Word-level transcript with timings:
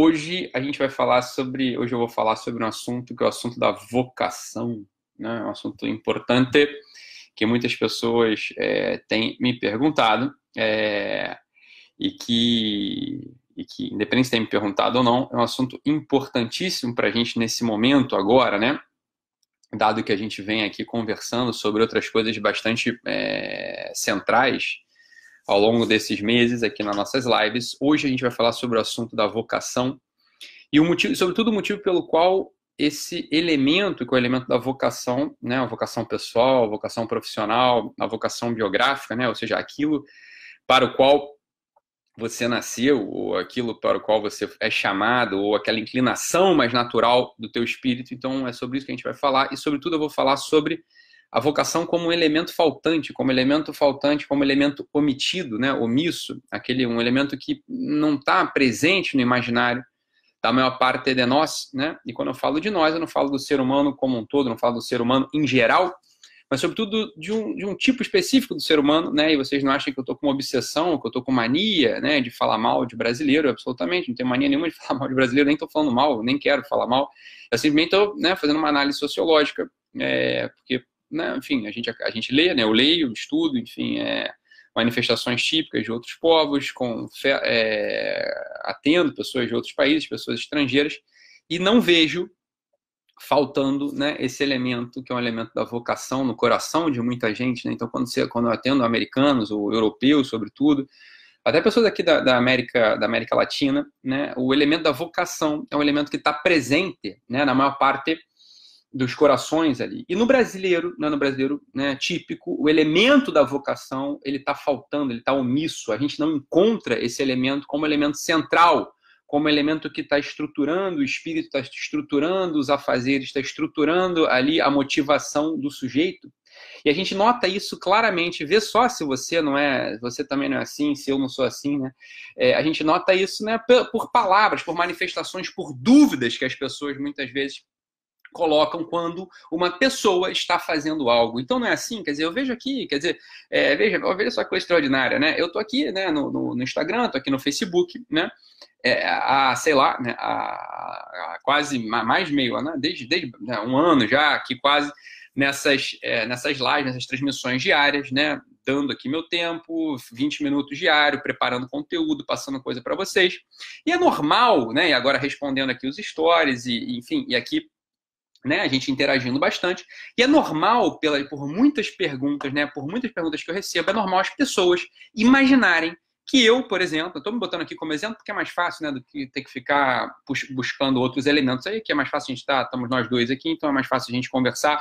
Hoje 0.00 0.48
a 0.54 0.60
gente 0.60 0.78
vai 0.78 0.88
falar 0.88 1.22
sobre, 1.22 1.76
hoje 1.76 1.92
eu 1.92 1.98
vou 1.98 2.08
falar 2.08 2.36
sobre 2.36 2.62
um 2.62 2.68
assunto 2.68 3.16
que 3.16 3.20
é 3.24 3.26
o 3.26 3.30
assunto 3.30 3.58
da 3.58 3.72
vocação, 3.72 4.86
né? 5.18 5.42
Um 5.42 5.50
assunto 5.50 5.88
importante 5.88 6.68
que 7.34 7.44
muitas 7.44 7.74
pessoas 7.74 8.50
é, 8.56 8.98
têm 9.08 9.36
me 9.40 9.58
perguntado 9.58 10.32
é, 10.56 11.36
e 11.98 12.12
que 12.12 13.28
e 13.56 13.64
que, 13.64 13.92
independente 13.92 14.26
de 14.26 14.30
ter 14.30 14.38
me 14.38 14.46
perguntado 14.46 14.98
ou 14.98 15.02
não, 15.02 15.28
é 15.32 15.36
um 15.36 15.42
assunto 15.42 15.80
importantíssimo 15.84 16.94
para 16.94 17.08
a 17.08 17.10
gente 17.10 17.36
nesse 17.36 17.64
momento 17.64 18.14
agora, 18.14 18.56
né? 18.56 18.78
Dado 19.74 20.04
que 20.04 20.12
a 20.12 20.16
gente 20.16 20.40
vem 20.40 20.62
aqui 20.62 20.84
conversando 20.84 21.52
sobre 21.52 21.82
outras 21.82 22.08
coisas 22.08 22.38
bastante 22.38 22.96
é, 23.04 23.90
centrais 23.96 24.76
ao 25.48 25.58
longo 25.58 25.86
desses 25.86 26.20
meses 26.20 26.62
aqui 26.62 26.82
nas 26.82 26.94
nossas 26.94 27.24
lives. 27.24 27.74
Hoje 27.80 28.06
a 28.06 28.10
gente 28.10 28.20
vai 28.20 28.30
falar 28.30 28.52
sobre 28.52 28.76
o 28.76 28.80
assunto 28.80 29.16
da 29.16 29.26
vocação 29.26 29.98
e 30.70 30.78
o 30.78 30.84
motivo, 30.84 31.16
sobretudo 31.16 31.50
o 31.50 31.54
motivo 31.54 31.80
pelo 31.80 32.06
qual 32.06 32.52
esse 32.78 33.26
elemento, 33.32 34.06
que 34.06 34.14
é 34.14 34.16
o 34.16 34.18
elemento 34.18 34.46
da 34.46 34.58
vocação, 34.58 35.34
né, 35.42 35.56
a 35.56 35.64
vocação 35.64 36.04
pessoal, 36.04 36.64
a 36.64 36.68
vocação 36.68 37.06
profissional, 37.06 37.94
a 37.98 38.06
vocação 38.06 38.52
biográfica, 38.52 39.16
né, 39.16 39.26
ou 39.26 39.34
seja, 39.34 39.56
aquilo 39.56 40.04
para 40.66 40.84
o 40.84 40.94
qual 40.94 41.34
você 42.16 42.46
nasceu, 42.46 43.08
ou 43.08 43.36
aquilo 43.36 43.80
para 43.80 43.96
o 43.96 44.00
qual 44.00 44.20
você 44.20 44.48
é 44.60 44.70
chamado, 44.70 45.38
ou 45.38 45.56
aquela 45.56 45.78
inclinação 45.78 46.54
mais 46.54 46.72
natural 46.72 47.34
do 47.38 47.50
teu 47.50 47.64
espírito. 47.64 48.12
Então 48.12 48.46
é 48.46 48.52
sobre 48.52 48.76
isso 48.76 48.86
que 48.86 48.92
a 48.92 48.94
gente 48.94 49.04
vai 49.04 49.14
falar 49.14 49.48
e 49.50 49.56
sobretudo 49.56 49.94
eu 49.94 50.00
vou 50.00 50.10
falar 50.10 50.36
sobre 50.36 50.84
a 51.30 51.40
vocação 51.40 51.84
como 51.84 52.08
um 52.08 52.12
elemento 52.12 52.54
faltante, 52.54 53.12
como 53.12 53.30
elemento 53.30 53.72
faltante, 53.72 54.26
como 54.26 54.42
elemento 54.42 54.88
omitido, 54.92 55.58
né, 55.58 55.72
omisso, 55.72 56.40
aquele 56.50 56.86
um 56.86 57.00
elemento 57.00 57.36
que 57.36 57.62
não 57.68 58.14
está 58.14 58.46
presente 58.46 59.14
no 59.14 59.20
imaginário 59.20 59.84
da 60.42 60.52
maior 60.52 60.78
parte 60.78 61.14
de 61.14 61.26
nós, 61.26 61.68
né? 61.74 61.96
E 62.06 62.12
quando 62.12 62.28
eu 62.28 62.34
falo 62.34 62.60
de 62.60 62.70
nós, 62.70 62.94
eu 62.94 63.00
não 63.00 63.08
falo 63.08 63.28
do 63.28 63.38
ser 63.38 63.60
humano 63.60 63.94
como 63.94 64.16
um 64.16 64.24
todo, 64.24 64.48
não 64.48 64.56
falo 64.56 64.74
do 64.74 64.82
ser 64.82 65.00
humano 65.00 65.28
em 65.34 65.46
geral, 65.46 65.92
mas 66.50 66.60
sobretudo 66.60 67.12
de 67.16 67.32
um, 67.32 67.54
de 67.54 67.66
um 67.66 67.74
tipo 67.74 68.02
específico 68.02 68.54
do 68.54 68.60
ser 68.60 68.78
humano, 68.78 69.12
né? 69.12 69.32
E 69.32 69.36
vocês 69.36 69.62
não 69.62 69.72
acham 69.72 69.92
que 69.92 69.98
eu 69.98 70.02
estou 70.02 70.16
com 70.16 70.26
uma 70.26 70.32
obsessão, 70.32 70.98
que 70.98 71.06
eu 71.06 71.10
estou 71.10 71.22
com 71.22 71.32
mania, 71.32 72.00
né, 72.00 72.20
de 72.20 72.30
falar 72.30 72.56
mal 72.56 72.86
de 72.86 72.96
brasileiro, 72.96 73.50
absolutamente, 73.50 74.08
não 74.08 74.14
tenho 74.14 74.28
mania 74.28 74.48
nenhuma 74.48 74.68
de 74.68 74.74
falar 74.76 74.98
mal 74.98 75.08
de 75.08 75.14
brasileiro, 75.14 75.46
nem 75.46 75.54
estou 75.54 75.68
falando 75.70 75.92
mal, 75.92 76.22
nem 76.22 76.38
quero 76.38 76.64
falar 76.64 76.86
mal, 76.86 77.10
eu 77.50 77.58
simplesmente 77.58 77.94
estou 77.94 78.16
né, 78.16 78.34
fazendo 78.36 78.58
uma 78.58 78.68
análise 78.68 78.98
sociológica, 78.98 79.68
é, 80.00 80.48
porque 80.48 80.82
né, 81.10 81.36
enfim, 81.36 81.66
a 81.66 81.70
gente, 81.70 81.90
a 81.90 82.10
gente 82.10 82.32
lê, 82.32 82.54
né, 82.54 82.62
eu 82.62 82.72
leio, 82.72 83.12
estudo, 83.12 83.58
enfim, 83.58 83.98
é, 83.98 84.32
manifestações 84.74 85.42
típicas 85.42 85.82
de 85.82 85.92
outros 85.92 86.14
povos, 86.14 86.70
com, 86.70 87.06
é, 87.24 88.24
atendo 88.62 89.14
pessoas 89.14 89.48
de 89.48 89.54
outros 89.54 89.72
países, 89.72 90.08
pessoas 90.08 90.40
estrangeiras, 90.40 90.94
e 91.48 91.58
não 91.58 91.80
vejo 91.80 92.30
faltando 93.20 93.92
né, 93.92 94.16
esse 94.20 94.42
elemento, 94.42 95.02
que 95.02 95.12
é 95.12 95.14
um 95.14 95.18
elemento 95.18 95.50
da 95.54 95.64
vocação 95.64 96.24
no 96.24 96.36
coração 96.36 96.90
de 96.90 97.00
muita 97.00 97.34
gente. 97.34 97.66
Né? 97.66 97.72
Então, 97.72 97.88
quando, 97.88 98.06
você, 98.06 98.28
quando 98.28 98.46
eu 98.46 98.52
atendo 98.52 98.84
americanos 98.84 99.50
ou 99.50 99.72
europeus, 99.72 100.28
sobretudo, 100.28 100.86
até 101.44 101.60
pessoas 101.60 101.86
aqui 101.86 102.02
da, 102.02 102.20
da, 102.20 102.36
América, 102.36 102.96
da 102.96 103.06
América 103.06 103.34
Latina, 103.34 103.86
né, 104.04 104.32
o 104.36 104.52
elemento 104.52 104.82
da 104.82 104.92
vocação 104.92 105.66
é 105.70 105.76
um 105.76 105.82
elemento 105.82 106.10
que 106.10 106.16
está 106.16 106.32
presente 106.32 107.20
né, 107.28 107.44
na 107.44 107.54
maior 107.54 107.78
parte 107.78 108.18
dos 108.92 109.14
corações 109.14 109.80
ali. 109.80 110.04
E 110.08 110.16
no 110.16 110.26
brasileiro, 110.26 110.94
né, 110.98 111.08
no 111.08 111.18
brasileiro 111.18 111.60
né, 111.74 111.94
típico, 111.96 112.56
o 112.60 112.68
elemento 112.68 113.30
da 113.30 113.44
vocação 113.44 114.18
ele 114.24 114.38
está 114.38 114.54
faltando, 114.54 115.12
ele 115.12 115.20
está 115.20 115.32
omisso. 115.32 115.92
A 115.92 115.98
gente 115.98 116.18
não 116.18 116.36
encontra 116.36 116.98
esse 117.02 117.22
elemento 117.22 117.66
como 117.66 117.86
elemento 117.86 118.16
central, 118.16 118.92
como 119.26 119.48
elemento 119.48 119.92
que 119.92 120.00
está 120.00 120.18
estruturando 120.18 121.00
o 121.00 121.04
espírito, 121.04 121.46
está 121.46 121.60
estruturando 121.60 122.58
os 122.58 122.70
afazeres, 122.70 123.26
está 123.26 123.40
estruturando 123.40 124.26
ali 124.26 124.58
a 124.58 124.70
motivação 124.70 125.58
do 125.58 125.70
sujeito. 125.70 126.32
E 126.84 126.88
a 126.88 126.94
gente 126.94 127.14
nota 127.14 127.46
isso 127.46 127.78
claramente, 127.78 128.44
vê 128.44 128.60
só 128.60 128.88
se 128.88 129.04
você 129.04 129.42
não 129.42 129.56
é, 129.56 129.98
você 130.00 130.26
também 130.26 130.48
não 130.48 130.56
é 130.56 130.62
assim, 130.62 130.94
se 130.94 131.10
eu 131.10 131.18
não 131.18 131.28
sou 131.28 131.44
assim, 131.44 131.78
né? 131.78 131.92
É, 132.36 132.54
a 132.54 132.62
gente 132.62 132.82
nota 132.82 133.14
isso, 133.14 133.44
né, 133.44 133.58
por, 133.58 133.90
por 133.90 134.10
palavras, 134.10 134.62
por 134.62 134.74
manifestações, 134.74 135.50
por 135.50 135.72
dúvidas 135.74 136.36
que 136.36 136.44
as 136.44 136.54
pessoas 136.54 136.98
muitas 136.98 137.30
vezes 137.30 137.62
colocam 138.38 138.84
quando 138.84 139.28
uma 139.50 139.76
pessoa 139.76 140.30
está 140.30 140.60
fazendo 140.60 141.10
algo. 141.10 141.40
Então 141.40 141.58
não 141.58 141.66
é 141.66 141.72
assim, 141.72 142.04
quer 142.04 142.12
dizer, 142.12 142.24
eu 142.24 142.32
vejo 142.32 142.52
aqui, 142.52 142.86
quer 142.86 142.98
dizer, 142.98 143.18
é, 143.50 143.74
veja, 143.74 143.98
veja 144.14 144.30
só 144.30 144.44
coisa 144.44 144.62
extraordinária, 144.62 145.18
né? 145.18 145.34
Eu 145.36 145.46
estou 145.46 145.60
aqui 145.60 145.90
né, 145.90 146.08
no, 146.12 146.30
no, 146.30 146.54
no 146.54 146.62
Instagram, 146.62 147.06
estou 147.06 147.18
aqui 147.18 147.32
no 147.32 147.40
Facebook, 147.40 148.00
né? 148.08 148.30
É, 148.84 149.04
há, 149.08 149.56
sei 149.56 149.74
lá, 149.74 150.00
né, 150.00 150.14
há, 150.16 151.34
há 151.34 151.38
quase 151.42 151.80
mais 151.80 152.30
meio 152.30 152.62
né? 152.62 152.74
desde, 152.78 153.08
desde 153.08 153.32
né, 153.40 153.58
um 153.58 153.76
ano 153.76 154.06
já, 154.06 154.34
aqui 154.34 154.54
quase 154.54 154.92
nessas, 155.34 155.98
é, 156.00 156.24
nessas 156.24 156.58
lives, 156.58 156.84
nessas 156.84 157.06
transmissões 157.06 157.60
diárias, 157.60 158.12
né? 158.12 158.40
Dando 158.64 158.92
aqui 158.92 159.08
meu 159.08 159.24
tempo, 159.24 159.96
20 160.12 160.44
minutos 160.44 160.78
diário, 160.78 161.22
preparando 161.22 161.68
conteúdo, 161.68 162.24
passando 162.24 162.62
coisa 162.62 162.80
para 162.80 162.94
vocês. 162.94 163.38
E 163.84 163.90
é 163.90 163.98
normal, 163.98 164.72
né? 164.72 164.90
E 164.90 164.92
agora 164.92 165.18
respondendo 165.18 165.70
aqui 165.70 165.88
os 165.88 165.96
stories, 165.96 166.66
e 166.66 166.98
enfim, 166.98 167.24
e 167.28 167.34
aqui 167.34 167.66
né, 168.44 168.60
a 168.60 168.68
gente 168.68 168.90
interagindo 168.90 169.38
bastante. 169.38 169.84
E 170.16 170.22
é 170.22 170.26
normal, 170.26 170.98
pela, 170.98 171.22
por 171.24 171.46
muitas 171.46 171.90
perguntas, 171.90 172.52
né, 172.52 172.66
por 172.66 172.86
muitas 172.86 173.10
perguntas 173.12 173.42
que 173.42 173.50
eu 173.50 173.54
recebo, 173.54 173.90
é 173.90 173.92
normal 173.92 174.20
as 174.20 174.30
pessoas 174.30 174.82
imaginarem 175.14 175.96
que 176.26 176.44
eu, 176.44 176.62
por 176.68 176.82
exemplo, 176.82 177.18
estou 177.18 177.32
me 177.32 177.38
botando 177.38 177.62
aqui 177.62 177.74
como 177.74 177.92
exemplo 177.92 178.16
porque 178.16 178.30
é 178.30 178.34
mais 178.34 178.50
fácil, 178.50 178.84
né, 178.84 178.92
do 178.92 179.02
que 179.02 179.26
ter 179.28 179.42
que 179.42 179.50
ficar 179.50 180.14
buscando 180.50 181.00
outros 181.00 181.26
elementos 181.26 181.66
aí, 181.66 181.80
que 181.80 181.90
é 181.90 181.94
mais 181.94 182.10
fácil 182.10 182.32
a 182.32 182.34
gente 182.34 182.40
estar, 182.40 182.58
tá, 182.58 182.64
estamos 182.64 182.90
nós 182.90 183.08
dois 183.08 183.30
aqui, 183.30 183.50
então 183.50 183.70
é 183.70 183.72
mais 183.72 183.86
fácil 183.86 184.12
a 184.12 184.14
gente 184.14 184.28
conversar. 184.28 184.78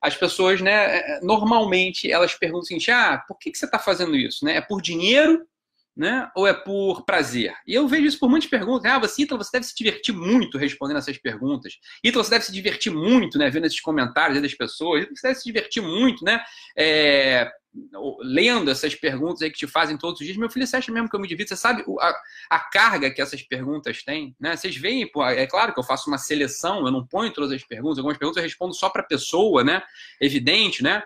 As 0.00 0.16
pessoas, 0.16 0.60
né, 0.60 0.98
é, 0.98 1.20
normalmente, 1.22 2.10
elas 2.10 2.34
perguntam 2.34 2.62
o 2.62 2.66
seguinte, 2.66 2.90
ah, 2.90 3.18
por 3.26 3.36
que, 3.38 3.50
que 3.50 3.58
você 3.58 3.64
está 3.64 3.78
fazendo 3.78 4.14
isso? 4.14 4.44
Né? 4.44 4.56
É 4.56 4.60
por 4.60 4.80
dinheiro 4.80 5.44
né? 5.96 6.30
Ou 6.36 6.46
é 6.46 6.52
por 6.52 7.04
prazer? 7.04 7.54
E 7.66 7.74
eu 7.74 7.88
vejo 7.88 8.06
isso 8.06 8.18
por 8.18 8.28
muitas 8.28 8.48
perguntas. 8.48 8.90
Ah, 8.90 8.98
você, 8.98 9.22
Ítalo, 9.22 9.42
você 9.42 9.50
deve 9.52 9.66
se 9.66 9.74
divertir 9.74 10.14
muito 10.14 10.58
respondendo 10.58 10.98
essas 10.98 11.16
perguntas. 11.16 11.74
Ítalo, 12.04 12.22
você 12.22 12.30
deve 12.30 12.44
se 12.44 12.52
divertir 12.52 12.92
muito, 12.92 13.38
né? 13.38 13.48
Vendo 13.48 13.66
esses 13.66 13.80
comentários 13.80 14.40
das 14.40 14.54
pessoas. 14.54 15.06
Você 15.08 15.28
deve 15.28 15.40
se 15.40 15.44
divertir 15.44 15.82
muito, 15.82 16.24
né? 16.24 16.42
É, 16.76 17.50
lendo 18.20 18.70
essas 18.70 18.94
perguntas 18.94 19.42
aí 19.42 19.50
que 19.50 19.58
te 19.58 19.66
fazem 19.66 19.96
todos 19.96 20.20
os 20.20 20.26
dias. 20.26 20.36
Meu 20.36 20.50
filho, 20.50 20.66
você 20.66 20.76
acha 20.76 20.92
mesmo 20.92 21.08
que 21.08 21.16
eu 21.16 21.20
me 21.20 21.28
divido? 21.28 21.48
Você 21.48 21.56
sabe 21.56 21.84
a, 22.00 22.14
a 22.50 22.58
carga 22.58 23.10
que 23.10 23.20
essas 23.20 23.42
perguntas 23.42 24.02
têm? 24.02 24.34
Né? 24.38 24.56
Vocês 24.56 24.76
veem, 24.76 25.10
pô, 25.10 25.24
é 25.24 25.46
claro 25.46 25.72
que 25.72 25.80
eu 25.80 25.84
faço 25.84 26.08
uma 26.08 26.18
seleção, 26.18 26.84
eu 26.84 26.92
não 26.92 27.06
ponho 27.06 27.32
todas 27.32 27.52
as 27.52 27.64
perguntas. 27.64 27.98
Algumas 27.98 28.18
perguntas 28.18 28.38
eu 28.38 28.42
respondo 28.42 28.74
só 28.74 28.88
para 28.88 29.02
a 29.02 29.06
pessoa, 29.06 29.62
né? 29.64 29.82
Evidente, 30.20 30.82
né? 30.82 31.02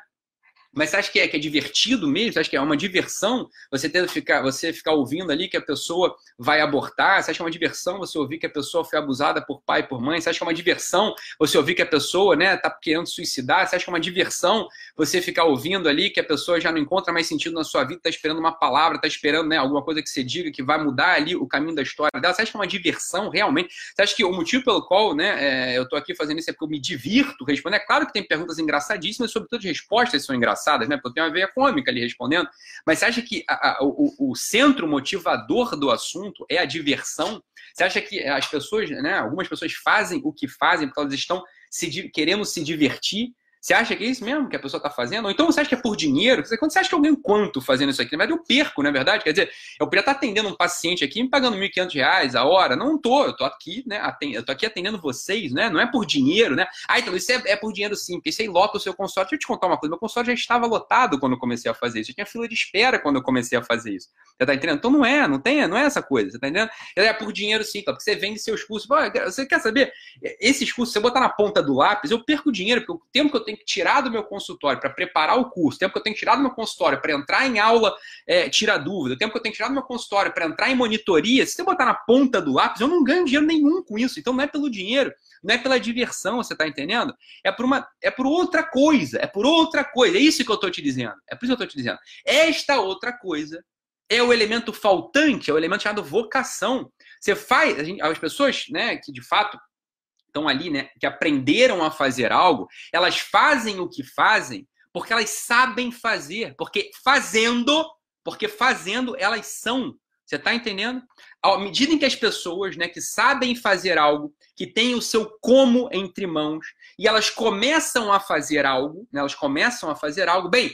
Mas 0.72 0.90
você 0.90 0.96
acha 0.96 1.10
que 1.10 1.18
é, 1.18 1.26
que 1.26 1.36
é 1.36 1.40
divertido 1.40 2.06
mesmo? 2.06 2.32
Você 2.32 2.38
acha 2.38 2.50
que 2.50 2.56
é 2.56 2.60
uma 2.60 2.76
diversão 2.76 3.48
você 3.70 3.88
ter 3.88 4.08
ficar, 4.08 4.40
você 4.40 4.72
ficar 4.72 4.92
ouvindo 4.92 5.32
ali 5.32 5.48
que 5.48 5.56
a 5.56 5.60
pessoa 5.60 6.14
vai 6.38 6.60
abortar? 6.60 7.22
Você 7.22 7.30
acha 7.30 7.38
que 7.38 7.42
é 7.42 7.44
uma 7.44 7.50
diversão 7.50 7.98
você 7.98 8.16
ouvir 8.16 8.38
que 8.38 8.46
a 8.46 8.50
pessoa 8.50 8.84
foi 8.84 8.98
abusada 8.98 9.44
por 9.44 9.60
pai 9.62 9.80
e 9.80 9.82
por 9.82 10.00
mãe? 10.00 10.20
Você 10.20 10.30
acha 10.30 10.38
que 10.38 10.44
é 10.44 10.46
uma 10.46 10.54
diversão 10.54 11.12
você 11.38 11.58
ouvir 11.58 11.74
que 11.74 11.82
a 11.82 11.86
pessoa 11.86 12.36
né, 12.36 12.56
tá 12.56 12.70
querendo 12.70 13.08
suicidar? 13.08 13.66
Você 13.66 13.76
acha 13.76 13.84
que 13.84 13.90
é 13.90 13.92
uma 13.92 14.00
diversão 14.00 14.68
você 14.96 15.20
ficar 15.20 15.44
ouvindo 15.44 15.88
ali 15.88 16.08
que 16.08 16.20
a 16.20 16.24
pessoa 16.24 16.60
já 16.60 16.70
não 16.70 16.78
encontra 16.78 17.12
mais 17.12 17.26
sentido 17.26 17.54
na 17.54 17.64
sua 17.64 17.82
vida, 17.82 17.96
está 17.96 18.08
esperando 18.08 18.38
uma 18.38 18.52
palavra, 18.52 18.96
está 18.96 19.08
esperando 19.08 19.48
né, 19.48 19.56
alguma 19.56 19.82
coisa 19.82 20.00
que 20.00 20.08
você 20.08 20.22
diga 20.22 20.52
que 20.52 20.62
vai 20.62 20.82
mudar 20.82 21.14
ali 21.14 21.34
o 21.34 21.48
caminho 21.48 21.74
da 21.74 21.82
história 21.82 22.20
dela? 22.20 22.32
Você 22.32 22.42
acha 22.42 22.52
que 22.52 22.56
é 22.56 22.60
uma 22.60 22.66
diversão 22.66 23.28
realmente? 23.28 23.74
Você 23.96 24.02
acha 24.02 24.14
que 24.14 24.24
o 24.24 24.32
motivo 24.32 24.64
pelo 24.64 24.86
qual 24.86 25.16
né, 25.16 25.72
é, 25.72 25.78
eu 25.78 25.82
estou 25.82 25.98
aqui 25.98 26.14
fazendo 26.14 26.38
isso 26.38 26.48
é 26.48 26.52
porque 26.52 26.64
eu 26.64 26.68
me 26.68 26.80
divirto 26.80 27.44
respondendo? 27.44 27.80
É 27.80 27.84
claro 27.84 28.06
que 28.06 28.12
tem 28.12 28.22
perguntas 28.22 28.58
engraçadíssimas, 28.58 29.32
sobretudo 29.32 29.62
respostas 29.62 30.24
são 30.24 30.36
engraçadas 30.36 30.59
engraçadas, 30.60 30.88
né? 30.88 30.96
Porque 30.96 31.08
eu 31.08 31.14
tenho 31.14 31.26
uma 31.26 31.32
veia 31.32 31.48
cômica 31.48 31.90
ali 31.90 32.00
respondendo. 32.00 32.48
Mas 32.86 32.98
você 32.98 33.06
acha 33.06 33.22
que 33.22 33.44
a, 33.48 33.70
a, 33.70 33.78
o, 33.82 34.30
o, 34.30 34.36
centro 34.36 34.86
motivador 34.86 35.76
do 35.76 35.90
assunto 35.90 36.44
é 36.48 36.58
a 36.58 36.64
diversão? 36.64 37.42
Você 37.74 37.84
acha 37.84 38.00
que 38.00 38.22
as 38.22 38.46
pessoas, 38.46 38.90
né? 38.90 39.18
Algumas 39.18 39.48
pessoas 39.48 39.72
fazem 39.72 40.20
o 40.24 40.32
que 40.32 40.46
fazem 40.46 40.86
porque 40.86 41.00
elas 41.00 41.14
estão 41.14 41.42
se, 41.70 42.08
querendo 42.10 42.44
se 42.44 42.62
divertir 42.62 43.32
você 43.60 43.74
acha 43.74 43.94
que 43.94 44.02
é 44.02 44.06
isso 44.06 44.24
mesmo 44.24 44.48
que 44.48 44.56
a 44.56 44.58
pessoa 44.58 44.78
está 44.78 44.88
fazendo? 44.88 45.26
Ou 45.26 45.30
então 45.30 45.44
você 45.44 45.60
acha 45.60 45.68
que 45.68 45.74
é 45.74 45.80
por 45.80 45.94
dinheiro? 45.94 46.42
Quando 46.58 46.72
você 46.72 46.78
acha 46.78 46.88
que 46.88 46.94
eu 46.94 47.00
ganho 47.00 47.16
quanto 47.16 47.60
fazendo 47.60 47.90
isso 47.90 48.00
aqui? 48.00 48.16
Na 48.16 48.24
verdade, 48.24 48.40
eu 48.40 48.44
perco, 48.44 48.82
não 48.82 48.88
é 48.88 48.92
verdade? 48.92 49.22
Quer 49.22 49.32
dizer, 49.32 49.50
eu 49.78 49.86
podia 49.86 50.00
estar 50.00 50.12
atendendo 50.12 50.48
um 50.48 50.56
paciente 50.56 51.04
aqui 51.04 51.22
me 51.22 51.28
pagando 51.28 51.56
R$ 51.56 51.68
1.500 51.68 52.34
a 52.34 52.44
hora. 52.44 52.74
Não 52.74 52.96
estou, 52.96 53.24
eu 53.24 53.32
estou 53.32 53.46
aqui, 53.46 53.84
né? 53.86 54.00
Eu 54.22 54.40
estou 54.40 54.52
aqui 54.52 54.64
atendendo 54.64 54.98
vocês, 54.98 55.52
né? 55.52 55.68
Não 55.68 55.78
é 55.78 55.86
por 55.86 56.06
dinheiro, 56.06 56.56
né? 56.56 56.66
Ah, 56.88 56.98
então 56.98 57.14
isso 57.14 57.30
é, 57.32 57.42
é 57.46 57.56
por 57.56 57.70
dinheiro 57.72 57.94
sim, 57.94 58.14
porque 58.14 58.30
isso 58.30 58.40
aí 58.40 58.48
lota 58.48 58.78
o 58.78 58.80
seu 58.80 58.94
consultório. 58.94 59.28
Deixa 59.28 59.36
eu 59.36 59.40
te 59.40 59.46
contar 59.46 59.66
uma 59.66 59.76
coisa: 59.76 59.90
meu 59.90 59.98
consultório 59.98 60.28
já 60.28 60.34
estava 60.34 60.66
lotado 60.66 61.18
quando 61.18 61.32
eu 61.32 61.38
comecei 61.38 61.70
a 61.70 61.74
fazer 61.74 62.00
isso. 62.00 62.12
Eu 62.12 62.14
tinha 62.14 62.26
fila 62.26 62.48
de 62.48 62.54
espera 62.54 62.98
quando 62.98 63.16
eu 63.16 63.22
comecei 63.22 63.58
a 63.58 63.62
fazer 63.62 63.94
isso. 63.94 64.08
Você 64.08 64.44
está 64.44 64.54
entendendo? 64.54 64.78
Então 64.78 64.90
não 64.90 65.04
é, 65.04 65.28
não 65.28 65.38
tem, 65.38 65.66
não 65.68 65.76
é 65.76 65.82
essa 65.82 66.02
coisa, 66.02 66.30
você 66.30 66.36
está 66.38 66.48
entendendo? 66.48 66.70
É 66.96 67.12
por 67.12 67.30
dinheiro 67.30 67.62
sim, 67.62 67.82
porque 67.82 68.00
você 68.02 68.16
vende 68.16 68.38
seus 68.38 68.64
cursos. 68.64 68.88
Você 69.24 69.44
quer 69.44 69.60
saber? 69.60 69.92
Esses 70.40 70.72
cursos, 70.72 70.92
se 70.92 70.98
eu 70.98 71.02
botar 71.02 71.20
na 71.20 71.28
ponta 71.28 71.62
do 71.62 71.74
lápis, 71.74 72.10
eu 72.10 72.24
perco 72.24 72.50
dinheiro, 72.50 72.84
porque 72.86 72.92
o 72.92 73.06
tempo 73.12 73.30
que 73.30 73.36
eu 73.36 73.44
tenho 73.44 73.49
que 73.56 73.64
tirar 73.64 74.00
do 74.00 74.10
meu 74.10 74.24
consultório 74.24 74.80
para 74.80 74.90
preparar 74.90 75.38
o 75.38 75.50
curso, 75.50 75.78
tempo 75.78 75.92
que 75.92 75.98
eu 75.98 76.02
tenho 76.02 76.14
que 76.14 76.20
tirar 76.20 76.36
do 76.36 76.42
meu 76.42 76.52
consultório 76.52 77.00
para 77.00 77.12
entrar 77.12 77.46
em 77.46 77.58
aula, 77.58 77.94
é, 78.26 78.48
tirar 78.48 78.78
dúvida, 78.78 79.16
tempo 79.16 79.32
que 79.32 79.38
eu 79.38 79.42
tenho 79.42 79.52
que 79.52 79.56
tirar 79.56 79.68
do 79.68 79.74
meu 79.74 79.82
consultório 79.82 80.32
para 80.32 80.46
entrar 80.46 80.70
em 80.70 80.74
monitoria, 80.74 81.46
se 81.46 81.52
você 81.52 81.62
botar 81.62 81.84
na 81.84 81.94
ponta 81.94 82.40
do 82.40 82.52
lápis, 82.52 82.80
eu 82.80 82.88
não 82.88 83.02
ganho 83.04 83.24
dinheiro 83.24 83.46
nenhum 83.46 83.82
com 83.82 83.98
isso. 83.98 84.18
Então 84.18 84.32
não 84.32 84.42
é 84.42 84.46
pelo 84.46 84.70
dinheiro, 84.70 85.12
não 85.42 85.54
é 85.54 85.58
pela 85.58 85.78
diversão, 85.78 86.36
você 86.36 86.54
está 86.54 86.66
entendendo? 86.66 87.14
É 87.44 87.50
por 87.50 87.64
uma, 87.64 87.86
é 88.02 88.10
por 88.10 88.26
outra 88.26 88.62
coisa, 88.62 89.18
é 89.20 89.26
por 89.26 89.46
outra 89.46 89.84
coisa. 89.84 90.16
É 90.16 90.20
isso 90.20 90.44
que 90.44 90.50
eu 90.50 90.54
estou 90.54 90.70
te 90.70 90.82
dizendo. 90.82 91.14
É 91.28 91.34
por 91.34 91.44
isso 91.44 91.56
que 91.56 91.62
eu 91.62 91.66
estou 91.66 91.66
te 91.66 91.76
dizendo. 91.76 91.98
Esta 92.24 92.80
outra 92.80 93.12
coisa 93.12 93.62
é 94.08 94.22
o 94.22 94.32
elemento 94.32 94.72
faltante, 94.72 95.50
é 95.50 95.54
o 95.54 95.56
elemento 95.56 95.84
chamado 95.84 96.02
vocação. 96.02 96.90
Você 97.20 97.36
faz, 97.36 97.76
as 98.02 98.18
pessoas, 98.18 98.64
né, 98.68 98.96
que 98.96 99.12
de 99.12 99.22
fato 99.22 99.58
estão 100.30 100.48
ali, 100.48 100.70
né, 100.70 100.88
que 100.98 101.06
aprenderam 101.06 101.84
a 101.84 101.90
fazer 101.90 102.32
algo, 102.32 102.68
elas 102.92 103.18
fazem 103.18 103.80
o 103.80 103.88
que 103.88 104.02
fazem 104.02 104.66
porque 104.92 105.12
elas 105.12 105.30
sabem 105.30 105.92
fazer, 105.92 106.54
porque 106.56 106.90
fazendo, 107.04 107.84
porque 108.24 108.48
fazendo 108.48 109.16
elas 109.18 109.46
são. 109.46 109.94
Você 110.24 110.36
está 110.36 110.54
entendendo? 110.54 111.02
À 111.42 111.58
medida 111.58 111.92
em 111.92 111.98
que 111.98 112.04
as 112.04 112.14
pessoas, 112.14 112.76
né, 112.76 112.86
que 112.86 113.00
sabem 113.00 113.56
fazer 113.56 113.98
algo, 113.98 114.32
que 114.54 114.64
têm 114.66 114.94
o 114.94 115.02
seu 115.02 115.28
como 115.40 115.88
entre 115.92 116.24
mãos, 116.24 116.66
e 116.96 117.08
elas 117.08 117.30
começam 117.30 118.12
a 118.12 118.20
fazer 118.20 118.64
algo, 118.64 119.08
né, 119.12 119.20
elas 119.20 119.34
começam 119.34 119.90
a 119.90 119.96
fazer 119.96 120.28
algo, 120.28 120.48
bem, 120.48 120.72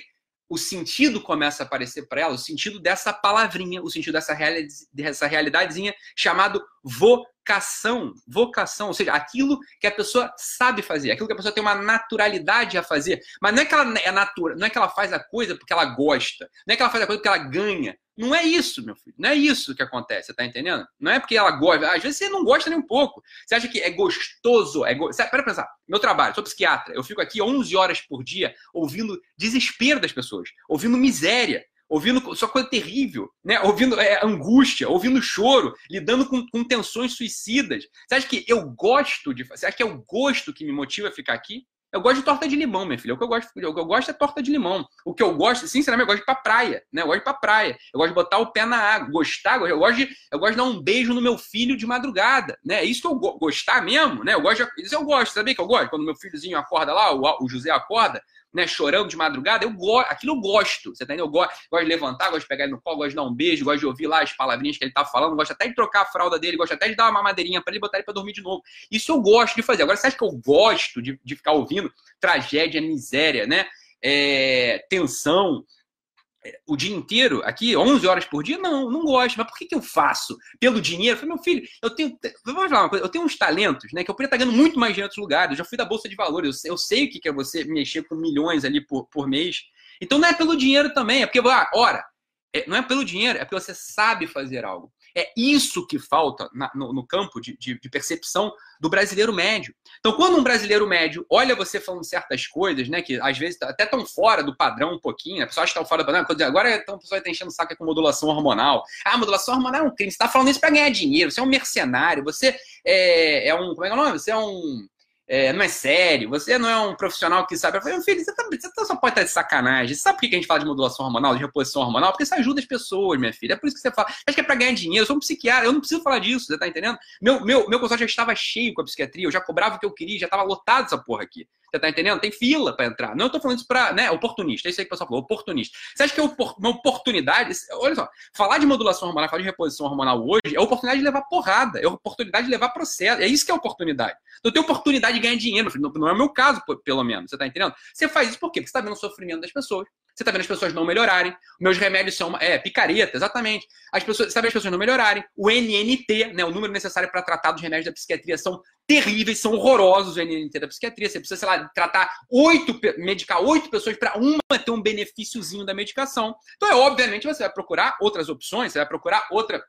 o 0.48 0.56
sentido 0.56 1.20
começa 1.20 1.62
a 1.62 1.66
aparecer 1.66 2.06
para 2.08 2.20
ela, 2.20 2.34
o 2.34 2.38
sentido 2.38 2.78
dessa 2.78 3.12
palavrinha, 3.12 3.82
o 3.82 3.90
sentido 3.90 4.12
dessa, 4.12 4.32
reali 4.32 4.68
dessa 4.92 5.26
realidadezinha 5.26 5.94
chamado 6.14 6.62
vocação. 6.82 8.14
Vocação, 8.26 8.88
ou 8.88 8.94
seja, 8.94 9.12
aquilo 9.12 9.58
que 9.80 9.86
a 9.86 9.92
pessoa 9.92 10.32
sabe 10.36 10.82
fazer, 10.82 11.10
aquilo 11.10 11.26
que 11.26 11.32
a 11.32 11.36
pessoa 11.36 11.52
tem 11.52 11.62
uma 11.62 11.74
naturalidade 11.74 12.78
a 12.78 12.82
fazer. 12.82 13.20
Mas 13.40 13.54
não 13.54 13.62
é 13.62 13.64
que 13.64 13.74
ela 13.74 13.98
é 13.98 14.12
natura, 14.12 14.54
não 14.56 14.66
é 14.66 14.70
que 14.70 14.78
ela 14.78 14.88
faz 14.88 15.12
a 15.12 15.18
coisa 15.18 15.56
porque 15.56 15.72
ela 15.72 15.84
gosta, 15.84 16.48
não 16.66 16.72
é 16.72 16.76
que 16.76 16.82
ela 16.82 16.90
faz 16.90 17.02
a 17.02 17.06
coisa 17.06 17.20
porque 17.20 17.28
ela 17.28 17.48
ganha. 17.48 17.96
Não 18.16 18.34
é 18.34 18.42
isso, 18.42 18.84
meu 18.84 18.96
filho. 18.96 19.14
Não 19.18 19.28
é 19.28 19.34
isso 19.34 19.74
que 19.74 19.82
acontece, 19.82 20.32
tá 20.34 20.44
entendendo? 20.44 20.86
Não 20.98 21.12
é 21.12 21.20
porque 21.20 21.36
ela 21.36 21.50
gosta. 21.50 21.92
Às 21.92 22.02
vezes 22.02 22.18
você 22.18 22.28
não 22.28 22.44
gosta 22.44 22.70
nem 22.70 22.78
um 22.78 22.86
pouco. 22.86 23.22
Você 23.46 23.54
acha 23.54 23.68
que 23.68 23.80
é 23.80 23.90
gostoso. 23.90 24.84
É 24.84 24.94
go... 24.94 25.10
Pera 25.14 25.44
pensar. 25.44 25.68
Meu 25.86 25.98
trabalho, 25.98 26.34
sou 26.34 26.42
psiquiatra. 26.42 26.94
Eu 26.94 27.04
fico 27.04 27.20
aqui 27.20 27.42
11 27.42 27.76
horas 27.76 28.00
por 28.00 28.24
dia 28.24 28.54
ouvindo 28.72 29.20
desespero 29.36 30.00
das 30.00 30.12
pessoas, 30.12 30.48
ouvindo 30.68 30.96
miséria, 30.96 31.64
ouvindo 31.88 32.34
só 32.34 32.48
coisa 32.48 32.68
terrível, 32.68 33.30
né? 33.44 33.60
ouvindo 33.60 33.98
é, 34.00 34.24
angústia, 34.24 34.88
ouvindo 34.88 35.22
choro, 35.22 35.74
lidando 35.90 36.26
com, 36.26 36.46
com 36.48 36.64
tensões 36.64 37.12
suicidas. 37.12 37.84
Você 38.08 38.14
acha 38.14 38.28
que 38.28 38.44
eu 38.48 38.68
gosto 38.70 39.34
de. 39.34 39.44
Você 39.44 39.66
acha 39.66 39.76
que 39.76 39.82
é 39.82 39.86
o 39.86 40.02
gosto 40.04 40.52
que 40.52 40.64
me 40.64 40.72
motiva 40.72 41.08
a 41.08 41.12
ficar 41.12 41.34
aqui? 41.34 41.66
Eu 41.96 42.00
gosto 42.02 42.16
de 42.16 42.22
torta 42.22 42.46
de 42.46 42.54
limão, 42.54 42.84
minha 42.84 42.98
filha. 42.98 43.14
O 43.14 43.16
que 43.16 43.24
eu 43.24 43.28
gosto, 43.28 43.48
o 43.48 43.52
que 43.54 43.64
eu 43.64 43.84
gosto 43.84 44.10
é 44.10 44.14
torta 44.14 44.42
de 44.42 44.52
limão. 44.52 44.86
O 45.04 45.14
que 45.14 45.22
eu 45.22 45.34
gosto, 45.34 45.66
sinceramente, 45.66 46.02
eu 46.02 46.06
gosto 46.06 46.18
de 46.18 46.22
ir 46.22 46.26
pra 46.26 46.34
praia, 46.34 46.82
né? 46.92 47.02
Eu 47.02 47.06
gosto 47.06 47.18
de 47.18 47.22
ir 47.22 47.24
pra 47.24 47.34
praia. 47.34 47.78
Eu 47.92 47.98
gosto 47.98 48.10
de 48.10 48.14
botar 48.14 48.38
o 48.38 48.52
pé 48.52 48.66
na 48.66 48.76
água. 48.76 49.08
Gostar, 49.10 49.60
eu 49.62 49.78
gosto 49.78 49.96
de, 49.96 50.08
eu 50.30 50.38
gosto 50.38 50.52
de 50.52 50.56
dar 50.58 50.64
um 50.64 50.82
beijo 50.82 51.14
no 51.14 51.22
meu 51.22 51.38
filho 51.38 51.76
de 51.76 51.86
madrugada, 51.86 52.58
né? 52.62 52.76
É 52.76 52.84
isso 52.84 53.00
que 53.00 53.06
eu 53.06 53.14
go 53.14 53.38
gostar 53.38 53.82
mesmo, 53.82 54.22
né? 54.22 54.34
Eu 54.34 54.42
gosto 54.42 54.64
de, 54.64 54.82
isso 54.82 54.94
eu 54.94 55.04
gosto, 55.04 55.32
sabia 55.32 55.54
que 55.54 55.60
eu 55.60 55.66
gosto? 55.66 55.88
Quando 55.88 56.04
meu 56.04 56.14
filhozinho 56.14 56.58
acorda 56.58 56.92
lá, 56.92 57.14
o, 57.14 57.44
o 57.44 57.48
José 57.48 57.70
acorda, 57.70 58.22
né, 58.56 58.66
chorando 58.66 59.06
de 59.06 59.16
madrugada, 59.18 59.66
eu 59.66 59.70
gosto, 59.70 60.10
aquilo 60.10 60.32
eu 60.34 60.40
gosto, 60.40 60.94
você 60.94 61.04
tá 61.04 61.12
entendendo? 61.12 61.26
Eu 61.26 61.30
gosto, 61.30 61.52
gosto 61.70 61.84
de 61.84 61.88
levantar, 61.90 62.30
gosto 62.30 62.40
de 62.40 62.48
pegar 62.48 62.64
ele 62.64 62.72
no 62.72 62.80
colo, 62.80 62.96
gosto 62.96 63.10
de 63.10 63.16
dar 63.16 63.24
um 63.24 63.34
beijo, 63.34 63.66
gosto 63.66 63.80
de 63.80 63.86
ouvir 63.86 64.06
lá 64.06 64.22
as 64.22 64.32
palavrinhas 64.32 64.78
que 64.78 64.84
ele 64.84 64.94
tá 64.94 65.04
falando, 65.04 65.36
gosto 65.36 65.50
até 65.50 65.68
de 65.68 65.74
trocar 65.74 66.02
a 66.02 66.06
fralda 66.06 66.38
dele, 66.38 66.56
gosto 66.56 66.72
até 66.72 66.88
de 66.88 66.96
dar 66.96 67.04
uma 67.04 67.12
mamadeirinha 67.12 67.60
para 67.60 67.74
ele 67.74 67.80
botar 67.80 67.98
ele 67.98 68.04
para 68.04 68.14
dormir 68.14 68.32
de 68.32 68.40
novo. 68.40 68.62
Isso 68.90 69.12
eu 69.12 69.20
gosto 69.20 69.56
de 69.56 69.62
fazer. 69.62 69.82
Agora, 69.82 69.98
você 69.98 70.06
acha 70.06 70.16
que 70.16 70.24
eu 70.24 70.32
gosto 70.42 71.02
de, 71.02 71.20
de 71.22 71.36
ficar 71.36 71.52
ouvindo 71.52 71.92
tragédia, 72.18 72.80
miséria, 72.80 73.46
né? 73.46 73.66
É, 74.02 74.86
tensão, 74.88 75.62
o 76.66 76.76
dia 76.76 76.94
inteiro 76.94 77.42
aqui, 77.44 77.76
11 77.76 78.06
horas 78.06 78.24
por 78.24 78.42
dia? 78.42 78.58
Não, 78.58 78.90
não 78.90 79.02
gosto. 79.02 79.36
Mas 79.36 79.46
por 79.46 79.56
que, 79.56 79.66
que 79.66 79.74
eu 79.74 79.82
faço? 79.82 80.36
Pelo 80.58 80.80
dinheiro? 80.80 81.16
Eu 81.16 81.20
falei, 81.20 81.34
meu 81.34 81.42
filho, 81.42 81.68
eu 81.82 81.90
tenho. 81.90 82.18
Vamos 82.44 82.70
falar 82.70 82.82
uma 82.82 82.90
coisa, 82.90 83.04
eu 83.04 83.08
tenho 83.08 83.24
uns 83.24 83.36
talentos, 83.36 83.92
né? 83.92 84.04
Que 84.04 84.10
eu 84.10 84.14
poderia 84.14 84.28
estar 84.28 84.36
ganhando 84.36 84.56
muito 84.56 84.78
mais 84.78 84.94
dinheiro 84.94 85.06
em 85.06 85.08
outros 85.08 85.22
lugares. 85.22 85.52
Eu 85.52 85.56
já 85.58 85.64
fui 85.64 85.78
da 85.78 85.84
Bolsa 85.84 86.08
de 86.08 86.16
Valores, 86.16 86.64
eu, 86.64 86.72
eu 86.72 86.78
sei 86.78 87.04
o 87.04 87.10
que 87.10 87.28
é 87.28 87.32
você 87.32 87.64
mexer 87.64 88.02
com 88.04 88.14
milhões 88.14 88.64
ali 88.64 88.84
por, 88.84 89.06
por 89.06 89.26
mês. 89.26 89.62
Então 90.00 90.18
não 90.18 90.28
é 90.28 90.32
pelo 90.32 90.56
dinheiro 90.56 90.92
também, 90.92 91.22
é 91.22 91.26
porque, 91.26 91.40
ah, 91.48 91.70
ora, 91.74 92.04
é, 92.52 92.68
não 92.68 92.76
é 92.76 92.82
pelo 92.82 93.04
dinheiro, 93.04 93.38
é 93.38 93.44
porque 93.44 93.60
você 93.60 93.74
sabe 93.74 94.26
fazer 94.26 94.64
algo. 94.64 94.92
É 95.16 95.32
isso 95.34 95.86
que 95.86 95.98
falta 95.98 96.50
na, 96.52 96.70
no, 96.74 96.92
no, 96.92 97.06
campo 97.06 97.40
de, 97.40 97.56
de, 97.56 97.80
de, 97.80 97.88
percepção 97.88 98.52
do 98.78 98.90
brasileiro 98.90 99.32
médio. 99.32 99.74
Então, 99.98 100.12
quando 100.12 100.36
um 100.36 100.42
brasileiro 100.42 100.86
médio 100.86 101.24
olha 101.30 101.56
você 101.56 101.80
falando 101.80 102.04
certas 102.04 102.46
coisas, 102.46 102.86
né, 102.90 103.00
que 103.00 103.18
às 103.20 103.38
vezes 103.38 103.56
até 103.62 103.84
estão 103.84 104.04
fora 104.04 104.42
do 104.42 104.54
padrão 104.54 104.92
um 104.92 105.00
pouquinho, 105.00 105.38
né, 105.38 105.46
pessoas 105.46 105.70
estão 105.70 105.86
fora 105.86 106.02
do 106.02 106.06
padrão, 106.06 106.46
agora 106.46 106.76
então, 106.76 106.96
a 106.96 106.98
pessoa 106.98 107.16
está 107.16 107.30
enchendo 107.30 107.50
o 107.50 107.54
saco 107.54 107.74
com 107.74 107.84
modulação 107.86 108.28
hormonal. 108.28 108.84
Ah, 109.06 109.16
modulação 109.16 109.54
hormonal 109.54 109.86
é 109.86 109.88
um 109.88 109.94
crime, 109.94 110.10
você 110.10 110.16
está 110.16 110.28
falando 110.28 110.50
isso 110.50 110.60
para 110.60 110.68
ganhar 110.68 110.90
dinheiro, 110.90 111.30
você 111.30 111.40
é 111.40 111.42
um 111.42 111.46
mercenário, 111.46 112.22
você 112.22 112.54
é, 112.84 113.48
é 113.48 113.54
um. 113.54 113.74
Como 113.74 113.84
é 113.86 113.88
que 113.88 113.94
é 113.94 113.98
o 113.98 114.04
nome? 114.04 114.18
Você 114.18 114.30
é 114.30 114.36
um 114.36 114.86
é, 115.28 115.52
não 115.52 115.62
é 115.62 115.68
sério, 115.68 116.28
você 116.28 116.56
não 116.56 116.68
é 116.68 116.78
um 116.78 116.94
profissional 116.94 117.46
que 117.46 117.56
sabe. 117.56 117.78
Eu 117.78 117.82
falei, 117.82 118.00
filho, 118.02 118.24
você, 118.24 118.34
tá, 118.34 118.44
você 118.48 118.72
tá, 118.72 118.84
só 118.84 118.94
pode 118.94 119.12
estar 119.12 119.24
de 119.24 119.30
sacanagem. 119.30 119.94
Você 119.94 120.00
sabe 120.00 120.18
por 120.18 120.28
que 120.28 120.34
a 120.34 120.38
gente 120.38 120.46
fala 120.46 120.60
de 120.60 120.66
modulação 120.66 121.04
hormonal, 121.04 121.34
de 121.34 121.40
reposição 121.40 121.82
hormonal? 121.82 122.12
Porque 122.12 122.22
isso 122.22 122.34
ajuda 122.34 122.60
as 122.60 122.66
pessoas, 122.66 123.18
minha 123.18 123.32
filha. 123.32 123.54
É 123.54 123.56
por 123.56 123.66
isso 123.66 123.74
que 123.74 123.82
você 123.82 123.90
fala. 123.90 124.08
Acho 124.08 124.34
que 124.34 124.40
é 124.40 124.44
para 124.44 124.54
ganhar 124.54 124.72
dinheiro. 124.72 125.02
Eu 125.02 125.06
sou 125.06 125.16
um 125.16 125.20
psiquiatra, 125.20 125.66
eu 125.66 125.72
não 125.72 125.80
preciso 125.80 126.02
falar 126.02 126.20
disso, 126.20 126.46
você 126.46 126.58
tá 126.58 126.68
entendendo? 126.68 126.96
Meu, 127.20 127.44
meu, 127.44 127.68
meu 127.68 127.80
consultório 127.80 128.06
já 128.06 128.06
estava 128.06 128.34
cheio 128.36 128.72
com 128.72 128.82
a 128.82 128.84
psiquiatria, 128.84 129.24
eu 129.24 129.32
já 129.32 129.40
cobrava 129.40 129.76
o 129.76 129.78
que 129.80 129.86
eu 129.86 129.92
queria, 129.92 130.18
já 130.18 130.26
estava 130.26 130.44
lotado 130.44 130.86
essa 130.86 130.98
porra 130.98 131.24
aqui. 131.24 131.48
Você 131.70 131.80
tá 131.80 131.88
entendendo? 131.88 132.20
Tem 132.20 132.30
fila 132.30 132.74
para 132.74 132.86
entrar. 132.86 133.16
Não 133.16 133.28
tô 133.28 133.40
falando 133.40 133.58
isso 133.58 133.66
para, 133.66 133.92
né, 133.92 134.10
oportunista. 134.10 134.68
É 134.68 134.70
isso 134.70 134.80
aí 134.80 134.84
que 134.84 134.88
o 134.88 134.90
pessoal 134.90 135.08
falou, 135.08 135.22
oportunista. 135.22 135.76
Você 135.94 136.02
acha 136.04 136.14
que 136.14 136.20
é 136.20 136.22
uma 136.22 136.70
oportunidade? 136.70 137.52
Olha 137.72 137.94
só, 137.94 138.08
falar 138.34 138.58
de 138.58 138.66
modulação 138.66 139.08
hormonal, 139.08 139.28
falar 139.28 139.42
de 139.42 139.48
reposição 139.48 139.86
hormonal 139.86 140.26
hoje 140.26 140.54
é 140.54 140.60
oportunidade 140.60 141.00
de 141.00 141.04
levar 141.04 141.22
porrada, 141.22 141.80
é 141.80 141.86
oportunidade 141.86 142.46
de 142.46 142.50
levar 142.50 142.70
processo. 142.70 143.20
É 143.20 143.26
isso 143.26 143.44
que 143.44 143.50
é 143.50 143.54
oportunidade. 143.54 144.16
Então 144.38 144.52
tem 144.52 144.62
oportunidade 144.62 145.14
de 145.14 145.22
ganhar 145.22 145.36
dinheiro, 145.36 145.70
não, 145.76 145.90
não 145.90 146.08
é 146.08 146.12
o 146.12 146.16
meu 146.16 146.28
caso, 146.28 146.62
pelo 146.84 147.02
menos. 147.02 147.30
Você 147.30 147.38
tá 147.38 147.46
entendendo? 147.46 147.74
Você 147.92 148.08
faz 148.08 148.30
isso 148.30 148.38
por 148.38 148.50
quê? 148.50 148.60
Porque 148.60 148.68
você 148.68 148.72
tá 148.72 148.80
vendo 148.80 148.92
o 148.92 148.96
sofrimento 148.96 149.40
das 149.40 149.52
pessoas. 149.52 149.86
Você 150.16 150.22
está 150.22 150.32
vendo 150.32 150.40
as 150.40 150.46
pessoas 150.46 150.72
não 150.72 150.86
melhorarem. 150.86 151.36
Meus 151.60 151.76
remédios 151.76 152.16
são. 152.16 152.34
É, 152.38 152.56
picareta, 152.56 153.14
exatamente. 153.14 153.66
As 153.92 154.02
pessoas, 154.02 154.28
você 154.28 154.30
está 154.30 154.40
vendo 154.40 154.48
as 154.48 154.54
pessoas 154.54 154.72
não 154.72 154.78
melhorarem. 154.78 155.22
O 155.36 155.50
NNT, 155.50 156.32
né, 156.32 156.42
o 156.42 156.50
número 156.50 156.72
necessário 156.72 157.10
para 157.10 157.20
tratar 157.20 157.52
dos 157.52 157.60
remédios 157.60 157.84
da 157.84 157.92
psiquiatria, 157.92 158.38
são 158.38 158.62
terríveis, 158.86 159.40
são 159.40 159.52
horrorosos 159.52 160.16
o 160.16 160.20
NNT 160.20 160.58
da 160.58 160.68
psiquiatria. 160.68 161.10
Você 161.10 161.18
precisa, 161.18 161.38
sei 161.38 161.46
lá, 161.46 161.68
tratar 161.68 162.10
oito, 162.30 162.80
medicar 162.96 163.42
oito 163.42 163.68
pessoas 163.68 163.94
para 163.98 164.16
uma 164.16 164.58
ter 164.64 164.70
um 164.70 164.80
benefíciozinho 164.80 165.66
da 165.66 165.74
medicação. 165.74 166.34
Então, 166.56 166.70
é 166.70 166.74
obviamente, 166.74 167.26
você 167.26 167.42
vai 167.42 167.52
procurar 167.52 167.98
outras 168.00 168.30
opções, 168.30 168.72
você 168.72 168.78
vai 168.78 168.88
procurar 168.88 169.28
outra 169.30 169.62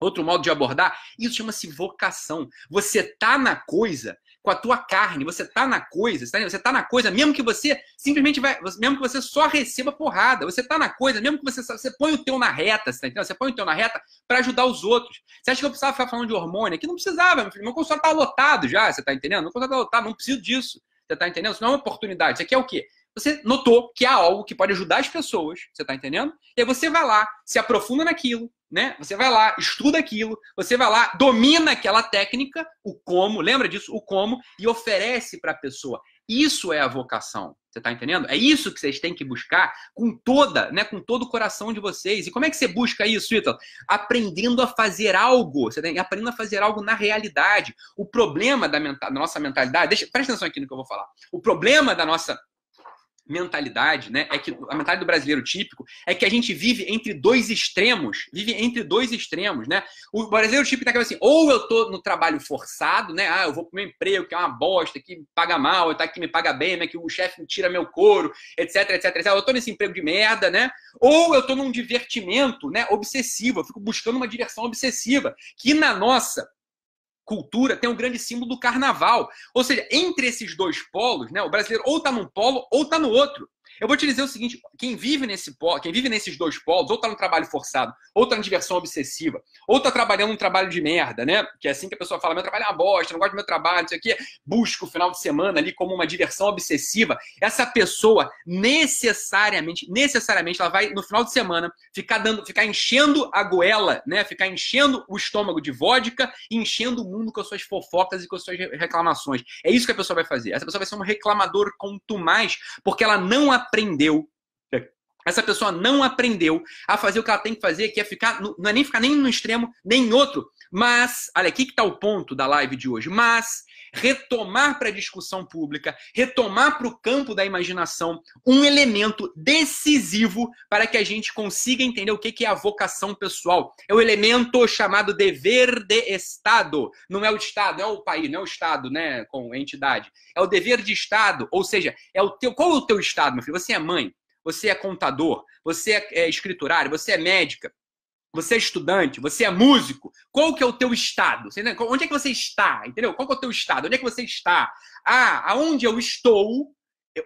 Outro 0.00 0.22
modo 0.22 0.42
de 0.44 0.50
abordar, 0.50 0.96
isso 1.18 1.34
chama-se 1.34 1.66
vocação. 1.66 2.48
Você 2.70 3.02
tá 3.02 3.36
na 3.36 3.56
coisa 3.56 4.16
com 4.48 4.52
a 4.52 4.56
tua 4.56 4.78
carne, 4.78 5.26
você 5.26 5.44
tá 5.46 5.66
na 5.66 5.78
coisa, 5.78 6.24
você 6.24 6.58
tá 6.58 6.72
na 6.72 6.82
coisa, 6.82 7.10
mesmo 7.10 7.34
que 7.34 7.42
você 7.42 7.78
simplesmente 7.98 8.40
vai, 8.40 8.58
mesmo 8.78 8.96
que 8.96 9.02
você 9.02 9.20
só 9.20 9.46
receba 9.46 9.92
porrada, 9.92 10.46
você 10.46 10.62
tá 10.62 10.78
na 10.78 10.88
coisa, 10.88 11.20
mesmo 11.20 11.38
que 11.38 11.44
você, 11.44 11.62
você 11.62 11.90
põe 11.98 12.14
o 12.14 12.24
teu 12.24 12.38
na 12.38 12.50
reta, 12.50 12.90
você, 12.90 13.00
tá 13.00 13.06
entendendo? 13.08 13.26
você 13.26 13.34
põe 13.34 13.50
o 13.50 13.54
teu 13.54 13.66
na 13.66 13.74
reta 13.74 14.00
para 14.26 14.38
ajudar 14.38 14.64
os 14.64 14.84
outros. 14.84 15.20
Você 15.42 15.50
acha 15.50 15.60
que 15.60 15.66
eu 15.66 15.70
precisava 15.70 15.92
ficar 15.92 16.08
falando 16.08 16.28
de 16.28 16.32
hormônio? 16.32 16.76
Aqui 16.76 16.86
não 16.86 16.94
precisava, 16.94 17.42
meu 17.42 17.52
filho, 17.52 17.64
meu 17.64 17.74
consultório 17.74 18.02
tá 18.02 18.10
lotado 18.10 18.66
já, 18.66 18.90
você 18.90 19.02
tá 19.02 19.12
entendendo? 19.12 19.42
Meu 19.42 19.52
consultório 19.52 19.70
tá 19.70 19.76
lotado, 19.76 20.04
não 20.06 20.14
preciso 20.14 20.40
disso. 20.40 20.80
Você 21.06 21.14
tá 21.14 21.28
entendendo? 21.28 21.52
Isso 21.52 21.62
não 21.62 21.68
é 21.68 21.72
uma 21.72 21.80
oportunidade. 21.80 22.38
Isso 22.38 22.42
aqui 22.42 22.54
é 22.54 22.58
o 22.58 22.64
quê? 22.64 22.86
Você 23.14 23.42
notou 23.44 23.92
que 23.94 24.06
há 24.06 24.14
algo 24.14 24.44
que 24.44 24.54
pode 24.54 24.72
ajudar 24.72 25.00
as 25.00 25.08
pessoas, 25.08 25.60
você 25.74 25.84
tá 25.84 25.94
entendendo? 25.94 26.32
E 26.56 26.62
aí 26.62 26.66
você 26.66 26.88
vai 26.88 27.04
lá, 27.04 27.28
se 27.44 27.58
aprofunda 27.58 28.04
naquilo, 28.04 28.50
né? 28.70 28.96
Você 28.98 29.16
vai 29.16 29.30
lá, 29.30 29.54
estuda 29.58 29.98
aquilo, 29.98 30.38
você 30.56 30.76
vai 30.76 30.90
lá, 30.90 31.12
domina 31.18 31.72
aquela 31.72 32.02
técnica, 32.02 32.66
o 32.84 32.94
como, 32.94 33.40
lembra 33.40 33.68
disso, 33.68 33.94
o 33.94 34.00
como, 34.00 34.38
e 34.58 34.66
oferece 34.66 35.40
para 35.40 35.52
a 35.52 35.56
pessoa. 35.56 36.00
Isso 36.28 36.72
é 36.74 36.80
a 36.80 36.86
vocação. 36.86 37.56
Você 37.70 37.78
está 37.78 37.90
entendendo? 37.90 38.28
É 38.28 38.36
isso 38.36 38.72
que 38.72 38.78
vocês 38.78 39.00
têm 39.00 39.14
que 39.14 39.24
buscar 39.24 39.72
com 39.94 40.14
toda, 40.14 40.70
né, 40.70 40.84
com 40.84 41.00
todo 41.00 41.22
o 41.22 41.28
coração 41.28 41.72
de 41.72 41.80
vocês. 41.80 42.26
E 42.26 42.30
como 42.30 42.44
é 42.44 42.50
que 42.50 42.56
você 42.56 42.68
busca 42.68 43.06
isso, 43.06 43.34
Ítalo? 43.34 43.56
Aprendendo 43.88 44.60
a 44.60 44.66
fazer 44.66 45.16
algo. 45.16 45.70
Você 45.70 45.80
tem, 45.80 45.98
aprendendo 45.98 46.28
a 46.28 46.36
fazer 46.36 46.62
algo 46.62 46.82
na 46.82 46.94
realidade. 46.94 47.74
O 47.96 48.04
problema 48.04 48.68
da, 48.68 48.78
da 48.78 49.10
nossa 49.10 49.40
mentalidade, 49.40 49.88
deixa, 49.88 50.08
presta 50.12 50.32
atenção 50.32 50.48
aqui 50.48 50.60
no 50.60 50.66
que 50.66 50.72
eu 50.72 50.78
vou 50.78 50.86
falar. 50.86 51.06
O 51.32 51.40
problema 51.40 51.94
da 51.94 52.04
nossa 52.04 52.38
mentalidade, 53.28 54.10
né? 54.10 54.26
É 54.30 54.38
que 54.38 54.50
a 54.50 54.74
mentalidade 54.74 55.00
do 55.00 55.06
brasileiro 55.06 55.42
típico 55.42 55.84
é 56.06 56.14
que 56.14 56.24
a 56.24 56.30
gente 56.30 56.54
vive 56.54 56.86
entre 56.88 57.12
dois 57.14 57.50
extremos, 57.50 58.26
vive 58.32 58.52
entre 58.54 58.82
dois 58.82 59.12
extremos, 59.12 59.68
né? 59.68 59.82
O 60.12 60.28
brasileiro 60.28 60.66
típico 60.66 60.90
tá 60.90 60.98
assim, 60.98 61.18
ou 61.20 61.50
eu 61.50 61.68
tô 61.68 61.90
no 61.90 62.00
trabalho 62.00 62.40
forçado, 62.40 63.14
né? 63.14 63.28
Ah, 63.28 63.44
eu 63.44 63.52
vou 63.52 63.64
pro 63.64 63.76
meu 63.76 63.86
emprego 63.86 64.26
que 64.26 64.34
é 64.34 64.38
uma 64.38 64.48
bosta, 64.48 65.00
que 65.00 65.22
paga 65.34 65.58
mal, 65.58 65.94
tá 65.94 66.08
que 66.08 66.20
me 66.20 66.28
paga 66.28 66.52
bem, 66.52 66.76
né? 66.76 66.86
Que 66.86 66.98
o 66.98 67.08
chefe 67.08 67.44
tira 67.46 67.68
meu 67.68 67.86
couro, 67.86 68.32
etc, 68.56 68.90
etc, 68.90 69.16
etc. 69.16 69.26
Eu 69.26 69.42
tô 69.42 69.52
nesse 69.52 69.70
emprego 69.70 69.92
de 69.92 70.02
merda, 70.02 70.50
né? 70.50 70.70
Ou 71.00 71.34
eu 71.34 71.46
tô 71.46 71.54
num 71.54 71.70
divertimento, 71.70 72.70
né? 72.70 72.86
Obsessivo, 72.90 73.60
eu 73.60 73.64
fico 73.64 73.80
buscando 73.80 74.16
uma 74.16 74.28
direção 74.28 74.64
obsessiva, 74.64 75.34
que 75.56 75.74
na 75.74 75.94
nossa 75.94 76.48
cultura, 77.28 77.76
tem 77.76 77.88
um 77.88 77.94
grande 77.94 78.18
símbolo 78.18 78.48
do 78.48 78.58
carnaval. 78.58 79.28
Ou 79.54 79.62
seja, 79.62 79.86
entre 79.92 80.26
esses 80.26 80.56
dois 80.56 80.82
polos, 80.90 81.30
né, 81.30 81.42
o 81.42 81.50
brasileiro 81.50 81.84
ou 81.86 81.98
está 81.98 82.10
num 82.10 82.26
polo 82.26 82.66
ou 82.72 82.82
está 82.82 82.98
no 82.98 83.10
outro. 83.10 83.48
Eu 83.80 83.88
vou 83.88 83.96
te 83.96 84.06
dizer 84.06 84.22
o 84.22 84.28
seguinte: 84.28 84.60
quem 84.78 84.96
vive 84.96 85.26
nesse 85.26 85.56
quem 85.82 85.92
vive 85.92 86.08
nesses 86.08 86.36
dois 86.36 86.58
polos, 86.58 86.90
ou 86.90 86.96
está 86.96 87.08
no 87.08 87.16
trabalho 87.16 87.46
forçado, 87.46 87.92
ou 88.14 88.24
está 88.24 88.36
na 88.36 88.42
diversão 88.42 88.76
obsessiva, 88.76 89.40
ou 89.66 89.78
está 89.78 89.90
trabalhando 89.90 90.32
um 90.32 90.36
trabalho 90.36 90.68
de 90.68 90.80
merda, 90.80 91.24
né? 91.24 91.46
Que 91.60 91.68
é 91.68 91.70
assim 91.70 91.88
que 91.88 91.94
a 91.94 91.98
pessoa 91.98 92.20
fala: 92.20 92.34
meu 92.34 92.42
trabalho 92.42 92.64
é 92.64 92.68
uma 92.68 92.76
bosta, 92.76 93.12
não 93.12 93.20
gosto 93.20 93.32
do 93.32 93.36
meu 93.36 93.46
trabalho, 93.46 93.86
isso 93.86 93.94
aqui, 93.94 94.16
busca 94.44 94.84
o 94.84 94.88
final 94.88 95.10
de 95.10 95.20
semana 95.20 95.58
ali 95.58 95.72
como 95.72 95.94
uma 95.94 96.06
diversão 96.06 96.48
obsessiva. 96.48 97.18
Essa 97.40 97.66
pessoa 97.66 98.30
necessariamente, 98.46 99.90
necessariamente, 99.90 100.60
ela 100.60 100.70
vai 100.70 100.90
no 100.90 101.02
final 101.02 101.24
de 101.24 101.32
semana 101.32 101.72
ficar 101.94 102.18
dando, 102.18 102.44
ficar 102.44 102.64
enchendo 102.64 103.30
a 103.32 103.42
goela, 103.42 104.02
né? 104.06 104.24
Ficar 104.24 104.46
enchendo 104.46 105.04
o 105.08 105.16
estômago 105.16 105.60
de 105.60 105.70
vodka 105.70 106.32
enchendo 106.50 107.02
o 107.02 107.04
mundo 107.04 107.32
com 107.32 107.40
as 107.40 107.48
suas 107.48 107.62
fofocas 107.62 108.22
e 108.24 108.28
com 108.28 108.36
as 108.36 108.44
suas 108.44 108.58
reclamações. 108.58 109.42
É 109.64 109.70
isso 109.70 109.86
que 109.86 109.92
a 109.92 109.94
pessoa 109.94 110.16
vai 110.16 110.24
fazer. 110.24 110.52
Essa 110.52 110.64
pessoa 110.64 110.80
vai 110.80 110.86
ser 110.86 110.96
um 110.96 111.02
reclamador 111.02 111.72
quanto 111.78 112.18
mais, 112.18 112.58
porque 112.82 113.04
ela 113.04 113.18
não 113.18 113.52
aprendeu 113.58 114.28
essa 115.28 115.42
pessoa 115.42 115.70
não 115.70 116.02
aprendeu 116.02 116.62
a 116.88 116.96
fazer 116.96 117.20
o 117.20 117.22
que 117.22 117.30
ela 117.30 117.38
tem 117.38 117.54
que 117.54 117.60
fazer, 117.60 117.88
que 117.88 118.00
é 118.00 118.04
ficar, 118.04 118.40
não 118.40 118.70
é 118.70 118.72
nem 118.72 118.82
ficar 118.82 119.00
nem 119.00 119.14
no 119.14 119.28
extremo, 119.28 119.70
nem 119.84 120.04
em 120.04 120.12
outro. 120.12 120.50
Mas, 120.72 121.30
olha, 121.36 121.48
aqui 121.48 121.64
que 121.64 121.72
está 121.72 121.82
o 121.82 121.98
ponto 121.98 122.34
da 122.34 122.46
live 122.46 122.76
de 122.76 122.88
hoje. 122.88 123.10
Mas 123.10 123.62
retomar 123.92 124.78
para 124.78 124.88
a 124.88 124.92
discussão 124.92 125.44
pública, 125.44 125.96
retomar 126.14 126.78
para 126.78 126.88
o 126.88 126.98
campo 126.98 127.34
da 127.34 127.44
imaginação 127.44 128.20
um 128.46 128.64
elemento 128.64 129.32
decisivo 129.36 130.50
para 130.68 130.86
que 130.86 130.96
a 130.96 131.04
gente 131.04 131.32
consiga 131.32 131.82
entender 131.82 132.12
o 132.12 132.18
que 132.18 132.44
é 132.44 132.48
a 132.48 132.54
vocação 132.54 133.14
pessoal. 133.14 133.74
É 133.88 133.94
o 133.94 134.00
elemento 134.00 134.66
chamado 134.66 135.14
dever 135.14 135.84
de 135.84 136.00
Estado. 136.14 136.90
Não 137.08 137.24
é 137.24 137.30
o 137.30 137.36
Estado, 137.36 137.78
não 137.78 137.84
é 137.84 137.92
o 137.92 138.02
país, 138.02 138.30
não 138.30 138.40
é 138.40 138.42
o 138.42 138.46
Estado, 138.46 138.90
né, 138.90 139.24
com 139.26 139.54
entidade. 139.54 140.10
É 140.34 140.40
o 140.40 140.46
dever 140.46 140.82
de 140.82 140.92
Estado, 140.92 141.48
ou 141.50 141.64
seja, 141.64 141.94
é 142.14 142.22
o 142.22 142.30
teu. 142.30 142.54
Qual 142.54 142.72
é 142.72 142.74
o 142.74 142.86
teu 142.86 143.00
Estado, 143.00 143.34
meu 143.34 143.42
filho? 143.42 143.58
Você 143.58 143.72
é 143.72 143.78
mãe, 143.78 144.12
você 144.44 144.68
é 144.68 144.74
contador, 144.74 145.44
você 145.64 145.92
é, 145.92 146.08
é 146.24 146.28
escriturário, 146.28 146.90
você 146.90 147.12
é 147.12 147.18
médica, 147.18 147.72
você 148.32 148.54
é 148.54 148.58
estudante, 148.58 149.20
você 149.20 149.44
é 149.44 149.50
músico, 149.50 150.12
qual 150.30 150.54
que 150.54 150.62
é 150.62 150.66
o 150.66 150.72
teu 150.72 150.92
estado? 150.92 151.48
Onde 151.80 152.04
é 152.04 152.06
que 152.06 152.12
você 152.12 152.30
está? 152.30 152.82
Entendeu? 152.86 153.14
Qual 153.14 153.26
que 153.26 153.34
é 153.34 153.36
o 153.36 153.40
teu 153.40 153.50
estado? 153.50 153.86
Onde 153.86 153.94
é 153.94 153.98
que 153.98 154.04
você 154.04 154.22
está? 154.22 154.72
Ah, 155.06 155.52
aonde 155.52 155.86
eu 155.86 155.98
estou, 155.98 156.74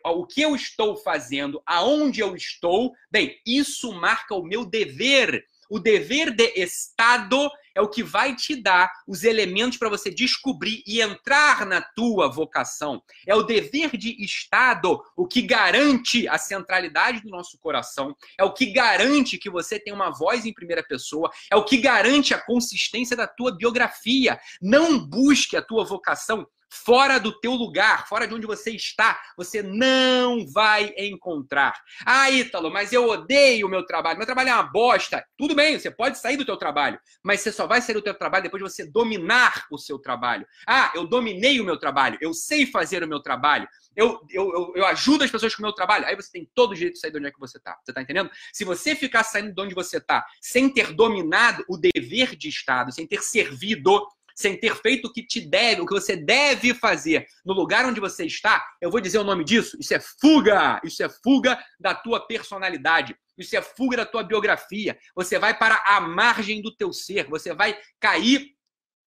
o 0.04 0.26
que 0.26 0.40
eu 0.40 0.54
estou 0.54 0.96
fazendo, 0.96 1.62
aonde 1.66 2.20
eu 2.20 2.34
estou, 2.34 2.92
bem, 3.10 3.38
isso 3.46 3.92
marca 3.92 4.34
o 4.34 4.44
meu 4.44 4.64
dever 4.64 5.44
o 5.72 5.78
dever 5.78 6.30
de 6.30 6.52
Estado 6.54 7.50
é 7.74 7.80
o 7.80 7.88
que 7.88 8.02
vai 8.02 8.36
te 8.36 8.54
dar 8.54 8.92
os 9.08 9.24
elementos 9.24 9.78
para 9.78 9.88
você 9.88 10.10
descobrir 10.10 10.82
e 10.86 11.00
entrar 11.00 11.64
na 11.64 11.80
tua 11.80 12.28
vocação. 12.28 13.02
É 13.26 13.34
o 13.34 13.42
dever 13.42 13.96
de 13.96 14.22
Estado 14.22 15.02
o 15.16 15.26
que 15.26 15.40
garante 15.40 16.28
a 16.28 16.36
centralidade 16.36 17.22
do 17.22 17.30
nosso 17.30 17.58
coração, 17.58 18.14
é 18.38 18.44
o 18.44 18.52
que 18.52 18.66
garante 18.66 19.38
que 19.38 19.48
você 19.48 19.80
tem 19.80 19.94
uma 19.94 20.10
voz 20.10 20.44
em 20.44 20.52
primeira 20.52 20.82
pessoa, 20.82 21.30
é 21.50 21.56
o 21.56 21.64
que 21.64 21.78
garante 21.78 22.34
a 22.34 22.44
consistência 22.44 23.16
da 23.16 23.26
tua 23.26 23.56
biografia. 23.56 24.38
Não 24.60 24.98
busque 24.98 25.56
a 25.56 25.62
tua 25.62 25.86
vocação 25.86 26.46
fora 26.72 27.20
do 27.20 27.38
teu 27.38 27.52
lugar, 27.52 28.08
fora 28.08 28.26
de 28.26 28.34
onde 28.34 28.46
você 28.46 28.70
está, 28.70 29.20
você 29.36 29.62
não 29.62 30.46
vai 30.46 30.94
encontrar. 30.96 31.78
Ah, 32.06 32.30
Ítalo, 32.30 32.70
mas 32.70 32.92
eu 32.92 33.08
odeio 33.08 33.66
o 33.66 33.70
meu 33.70 33.84
trabalho. 33.84 34.16
Meu 34.16 34.26
trabalho 34.26 34.48
é 34.48 34.54
uma 34.54 34.62
bosta. 34.62 35.22
Tudo 35.36 35.54
bem, 35.54 35.78
você 35.78 35.90
pode 35.90 36.18
sair 36.18 36.38
do 36.38 36.46
teu 36.46 36.56
trabalho, 36.56 36.98
mas 37.22 37.40
você 37.40 37.52
só 37.52 37.66
vai 37.66 37.82
sair 37.82 37.94
do 37.94 38.02
teu 38.02 38.14
trabalho 38.14 38.44
depois 38.44 38.62
de 38.62 38.70
você 38.70 38.90
dominar 38.90 39.66
o 39.70 39.76
seu 39.76 39.98
trabalho. 39.98 40.46
Ah, 40.66 40.90
eu 40.94 41.06
dominei 41.06 41.60
o 41.60 41.64
meu 41.64 41.78
trabalho, 41.78 42.16
eu 42.22 42.32
sei 42.32 42.64
fazer 42.64 43.02
o 43.02 43.08
meu 43.08 43.20
trabalho, 43.20 43.68
eu, 43.94 44.20
eu, 44.30 44.52
eu, 44.52 44.72
eu 44.76 44.86
ajudo 44.86 45.24
as 45.24 45.30
pessoas 45.30 45.54
com 45.54 45.62
o 45.62 45.66
meu 45.66 45.74
trabalho. 45.74 46.06
Aí 46.06 46.16
você 46.16 46.30
tem 46.32 46.48
todo 46.54 46.72
o 46.72 46.74
direito 46.74 46.94
de 46.94 47.00
sair 47.00 47.10
de 47.10 47.18
onde 47.18 47.26
é 47.26 47.30
que 47.30 47.38
você 47.38 47.58
está. 47.58 47.76
Você 47.84 47.90
está 47.90 48.00
entendendo? 48.00 48.30
Se 48.52 48.64
você 48.64 48.96
ficar 48.96 49.24
saindo 49.24 49.54
de 49.54 49.60
onde 49.60 49.74
você 49.74 49.98
está 49.98 50.26
sem 50.40 50.70
ter 50.70 50.94
dominado 50.94 51.64
o 51.68 51.76
dever 51.76 52.34
de 52.34 52.48
Estado, 52.48 52.92
sem 52.92 53.06
ter 53.06 53.22
servido 53.22 54.06
sem 54.42 54.58
ter 54.58 54.74
feito 54.76 55.06
o 55.06 55.12
que 55.12 55.24
te 55.24 55.40
deve, 55.40 55.80
o 55.80 55.86
que 55.86 55.94
você 55.94 56.16
deve 56.16 56.74
fazer 56.74 57.26
no 57.44 57.54
lugar 57.54 57.86
onde 57.86 58.00
você 58.00 58.26
está, 58.26 58.64
eu 58.80 58.90
vou 58.90 59.00
dizer 59.00 59.18
o 59.18 59.24
nome 59.24 59.44
disso. 59.44 59.76
Isso 59.80 59.94
é 59.94 60.00
fuga. 60.20 60.80
Isso 60.84 61.02
é 61.02 61.08
fuga 61.08 61.58
da 61.78 61.94
tua 61.94 62.26
personalidade. 62.26 63.16
Isso 63.38 63.56
é 63.56 63.62
fuga 63.62 63.98
da 63.98 64.06
tua 64.06 64.22
biografia. 64.22 64.98
Você 65.14 65.38
vai 65.38 65.56
para 65.56 65.82
a 65.86 66.00
margem 66.00 66.60
do 66.60 66.74
teu 66.74 66.92
ser. 66.92 67.28
Você 67.28 67.54
vai 67.54 67.78
cair 68.00 68.52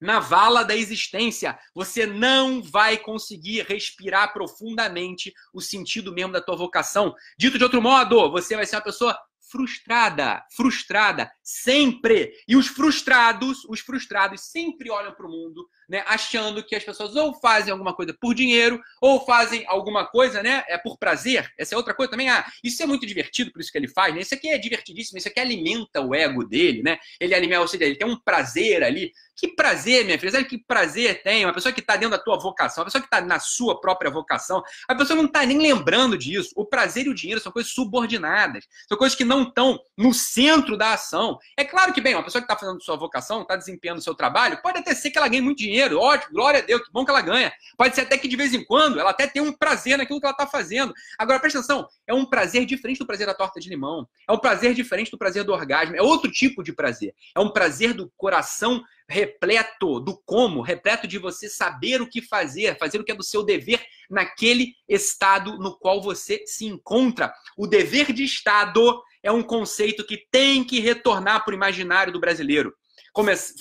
na 0.01 0.19
vala 0.19 0.63
da 0.63 0.75
existência. 0.75 1.57
Você 1.73 2.05
não 2.05 2.61
vai 2.61 2.97
conseguir 2.97 3.65
respirar 3.67 4.33
profundamente 4.33 5.33
o 5.53 5.61
sentido 5.61 6.13
mesmo 6.13 6.33
da 6.33 6.41
tua 6.41 6.55
vocação. 6.55 7.13
Dito 7.37 7.57
de 7.57 7.63
outro 7.63 7.81
modo, 7.81 8.31
você 8.31 8.55
vai 8.55 8.65
ser 8.65 8.75
uma 8.75 8.81
pessoa 8.81 9.17
frustrada, 9.49 10.43
frustrada, 10.55 11.31
sempre. 11.43 12.33
E 12.47 12.55
os 12.55 12.67
frustrados, 12.67 13.63
os 13.65 13.79
frustrados 13.79 14.41
sempre 14.41 14.89
olham 14.89 15.13
para 15.13 15.25
o 15.25 15.29
mundo, 15.29 15.67
né, 15.87 16.03
achando 16.07 16.63
que 16.63 16.75
as 16.75 16.83
pessoas 16.83 17.15
ou 17.15 17.33
fazem 17.39 17.71
alguma 17.71 17.95
coisa 17.95 18.15
por 18.19 18.33
dinheiro, 18.33 18.81
ou 19.01 19.23
fazem 19.25 19.63
alguma 19.67 20.05
coisa, 20.05 20.41
né, 20.41 20.63
é 20.67 20.77
por 20.77 20.97
prazer. 20.97 21.51
Essa 21.57 21.75
é 21.75 21.77
outra 21.77 21.93
coisa 21.93 22.11
também. 22.11 22.29
Ah, 22.29 22.45
isso 22.63 22.81
é 22.81 22.85
muito 22.85 23.05
divertido, 23.05 23.51
por 23.51 23.61
isso 23.61 23.71
que 23.71 23.77
ele 23.77 23.87
faz, 23.87 24.13
né? 24.13 24.21
Isso 24.21 24.33
aqui 24.33 24.49
é 24.49 24.57
divertidíssimo, 24.57 25.17
isso 25.17 25.27
aqui 25.27 25.39
alimenta 25.39 26.01
o 26.01 26.13
ego 26.15 26.43
dele, 26.43 26.81
né? 26.81 26.97
Ele 27.19 27.35
alimenta, 27.35 27.61
ou 27.61 27.67
seja, 27.67 27.85
ele 27.85 27.95
tem 27.95 28.07
um 28.07 28.19
prazer 28.19 28.83
ali. 28.83 29.11
Que 29.35 29.49
prazer, 29.49 30.05
minha 30.05 30.17
filha, 30.17 30.31
sabe 30.31 30.45
que 30.45 30.57
prazer 30.57 31.21
tem? 31.21 31.45
Uma 31.45 31.53
pessoa 31.53 31.73
que 31.73 31.81
está 31.81 31.95
dentro 31.95 32.11
da 32.11 32.23
tua 32.23 32.37
vocação, 32.37 32.81
uma 32.81 32.85
pessoa 32.85 33.01
que 33.01 33.07
está 33.07 33.19
na 33.21 33.39
sua 33.39 33.79
própria 33.81 34.09
vocação, 34.09 34.63
a 34.87 34.95
pessoa 34.95 35.17
não 35.17 35.25
está 35.25 35.45
nem 35.45 35.59
lembrando 35.59 36.17
disso. 36.17 36.51
O 36.55 36.65
prazer 36.65 37.05
e 37.05 37.09
o 37.09 37.13
dinheiro 37.13 37.41
são 37.41 37.51
coisas 37.51 37.71
subordinadas, 37.71 38.65
são 38.87 38.97
coisas 38.97 39.17
que 39.17 39.25
não 39.25 39.43
estão 39.43 39.79
no 39.97 40.13
centro 40.13 40.77
da 40.77 40.93
ação. 40.93 41.37
É 41.57 41.65
claro 41.65 41.91
que, 41.93 41.99
bem, 41.99 42.15
uma 42.15 42.23
pessoa 42.23 42.41
que 42.41 42.51
está 42.51 42.57
fazendo 42.57 42.81
sua 42.81 42.95
vocação, 42.95 43.41
está 43.41 43.55
desempenhando 43.55 44.01
seu 44.01 44.15
trabalho, 44.15 44.61
pode 44.61 44.79
até 44.79 44.95
ser 44.95 45.11
que 45.11 45.17
ela 45.17 45.27
ganhe 45.27 45.41
muito 45.41 45.57
dinheiro, 45.57 45.99
ótimo, 45.99 46.33
glória 46.33 46.61
a 46.61 46.63
Deus, 46.63 46.81
que 46.83 46.91
bom 46.91 47.03
que 47.03 47.11
ela 47.11 47.21
ganha. 47.21 47.51
Pode 47.77 47.93
ser 47.93 48.01
até 48.01 48.17
que 48.17 48.27
de 48.27 48.35
vez 48.35 48.53
em 48.53 48.63
quando 48.63 48.99
ela 48.99 49.09
até 49.09 49.27
tenha 49.27 49.43
um 49.43 49.51
prazer 49.51 49.97
naquilo 49.97 50.19
que 50.19 50.25
ela 50.25 50.33
está 50.33 50.47
fazendo. 50.47 50.93
Agora, 51.17 51.39
presta 51.39 51.59
atenção, 51.59 51.87
é 52.07 52.13
um 52.13 52.25
prazer 52.25 52.65
diferente 52.65 52.99
do 52.99 53.05
prazer 53.05 53.27
da 53.27 53.33
torta 53.33 53.59
de 53.59 53.69
limão. 53.69 54.07
É 54.27 54.31
um 54.31 54.37
prazer 54.37 54.73
diferente 54.73 55.11
do 55.11 55.17
prazer 55.17 55.43
do 55.43 55.51
orgasmo. 55.51 55.95
É 55.95 56.01
outro 56.01 56.31
tipo 56.31 56.63
de 56.63 56.73
prazer. 56.73 57.13
É 57.35 57.39
um 57.39 57.49
prazer 57.49 57.93
do 57.93 58.11
coração 58.15 58.83
repleto 59.07 59.99
do 59.99 60.21
como, 60.25 60.61
repleto 60.61 61.07
de 61.07 61.17
você 61.17 61.49
saber 61.49 62.01
o 62.01 62.09
que 62.09 62.21
fazer, 62.21 62.77
fazer 62.77 62.99
o 62.99 63.03
que 63.03 63.11
é 63.11 63.15
do 63.15 63.23
seu 63.23 63.43
dever 63.43 63.85
naquele 64.09 64.73
estado 64.87 65.57
no 65.57 65.77
qual 65.77 66.01
você 66.01 66.43
se 66.45 66.65
encontra. 66.65 67.33
O 67.57 67.67
dever 67.67 68.11
de 68.11 68.23
Estado 68.23 69.01
é 69.23 69.31
um 69.31 69.43
conceito 69.43 70.05
que 70.05 70.25
tem 70.31 70.63
que 70.63 70.79
retornar 70.79 71.43
para 71.43 71.51
o 71.51 71.55
imaginário 71.55 72.13
do 72.13 72.19
brasileiro. 72.19 72.73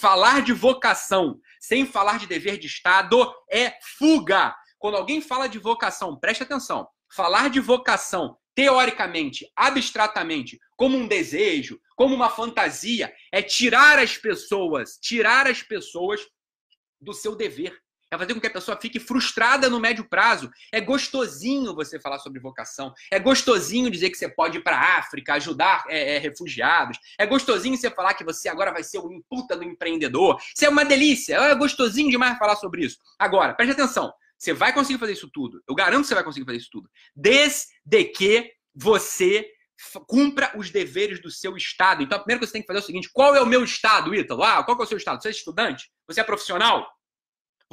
Falar 0.01 0.43
de 0.43 0.53
vocação 0.53 1.39
sem 1.61 1.87
falar 1.87 2.19
de 2.19 2.27
dever 2.27 2.59
de 2.59 2.67
Estado 2.67 3.33
é 3.51 3.73
fuga. 3.99 4.55
Quando 4.79 4.97
alguém 4.97 5.21
fala 5.21 5.47
de 5.47 5.59
vocação, 5.59 6.19
preste 6.19 6.43
atenção. 6.43 6.87
Falar 7.15 7.49
de 7.49 7.61
vocação, 7.61 8.37
teoricamente, 8.55 9.51
abstratamente, 9.57 10.59
como 10.77 10.97
um 10.97 11.07
desejo, 11.07 11.81
como 11.97 12.15
uma 12.15 12.31
fantasia, 12.31 13.13
é 13.33 13.43
tirar 13.43 13.99
as 13.99 14.17
pessoas, 14.17 14.99
tirar 15.01 15.47
as 15.47 15.63
pessoas 15.63 16.21
do 17.01 17.13
seu 17.13 17.35
dever 17.35 17.85
é 18.15 18.19
fazer 18.19 18.35
com 18.35 18.41
que 18.41 18.47
a 18.47 18.53
pessoa 18.53 18.79
fique 18.81 19.01
frustrada 19.01 19.69
no 19.69 19.81
médio 19.81 20.09
prazo. 20.09 20.51
É 20.73 20.81
gostosinho 20.81 21.75
você 21.75 22.01
falar 22.01 22.19
sobre 22.19 22.41
vocação. 22.41 22.93
É 23.11 23.19
gostosinho 23.19 23.91
dizer 23.91 24.11
que 24.11 24.17
você 24.17 24.29
pode 24.29 24.59
ir 24.59 24.63
para 24.63 24.77
a 24.77 24.99
África 24.99 25.35
ajudar 25.35 25.85
é, 25.89 26.17
é, 26.17 26.19
refugiados. 26.19 26.99
É 27.19 27.27
gostosinho 27.27 27.77
você 27.77 27.91
falar 27.91 28.15
que 28.15 28.25
você 28.25 28.49
agora 28.49 28.73
vai 28.73 28.83
ser 28.83 28.99
o 28.99 29.23
puta 29.29 29.57
do 29.57 29.65
empreendedor. 29.65 30.41
Isso 30.55 30.65
é 30.65 30.69
uma 30.69 30.85
delícia. 30.85 31.37
É 31.37 31.55
gostosinho 31.55 32.11
demais 32.11 32.39
falar 32.39 32.57
sobre 32.57 32.85
isso. 32.85 32.99
Agora, 33.19 33.55
preste 33.55 33.73
atenção. 33.73 34.13
Você 34.39 34.53
vai 34.53 34.73
conseguir 34.73 34.99
fazer 34.99 35.13
isso 35.13 35.31
tudo. 35.33 35.63
Eu 35.69 35.75
garanto 35.75 36.03
que 36.03 36.09
você 36.09 36.15
vai 36.15 36.25
conseguir 36.25 36.47
fazer 36.47 36.59
isso 36.59 36.71
tudo. 36.71 36.91
Desde 37.15 38.05
que 38.13 38.53
você 38.75 39.49
cumpra 40.07 40.53
os 40.57 40.71
deveres 40.71 41.21
do 41.21 41.31
seu 41.31 41.57
estado. 41.57 42.03
Então, 42.03 42.17
a 42.17 42.21
primeira 42.21 42.39
coisa 42.39 42.51
que 42.51 42.53
você 42.53 42.59
tem 42.59 42.63
que 42.63 42.67
fazer 42.67 42.79
é 42.79 42.83
o 42.83 42.87
seguinte: 42.87 43.11
qual 43.13 43.35
é 43.35 43.41
o 43.41 43.47
meu 43.47 43.65
estado, 43.65 44.15
Ítalo? 44.15 44.43
Ah, 44.43 44.63
qual 44.63 44.79
é 44.79 44.83
o 44.83 44.87
seu 44.87 44.99
estado? 44.99 45.23
Você 45.23 45.29
é 45.29 45.31
estudante? 45.31 45.91
Você 46.07 46.21
é 46.21 46.25
profissional? 46.25 46.87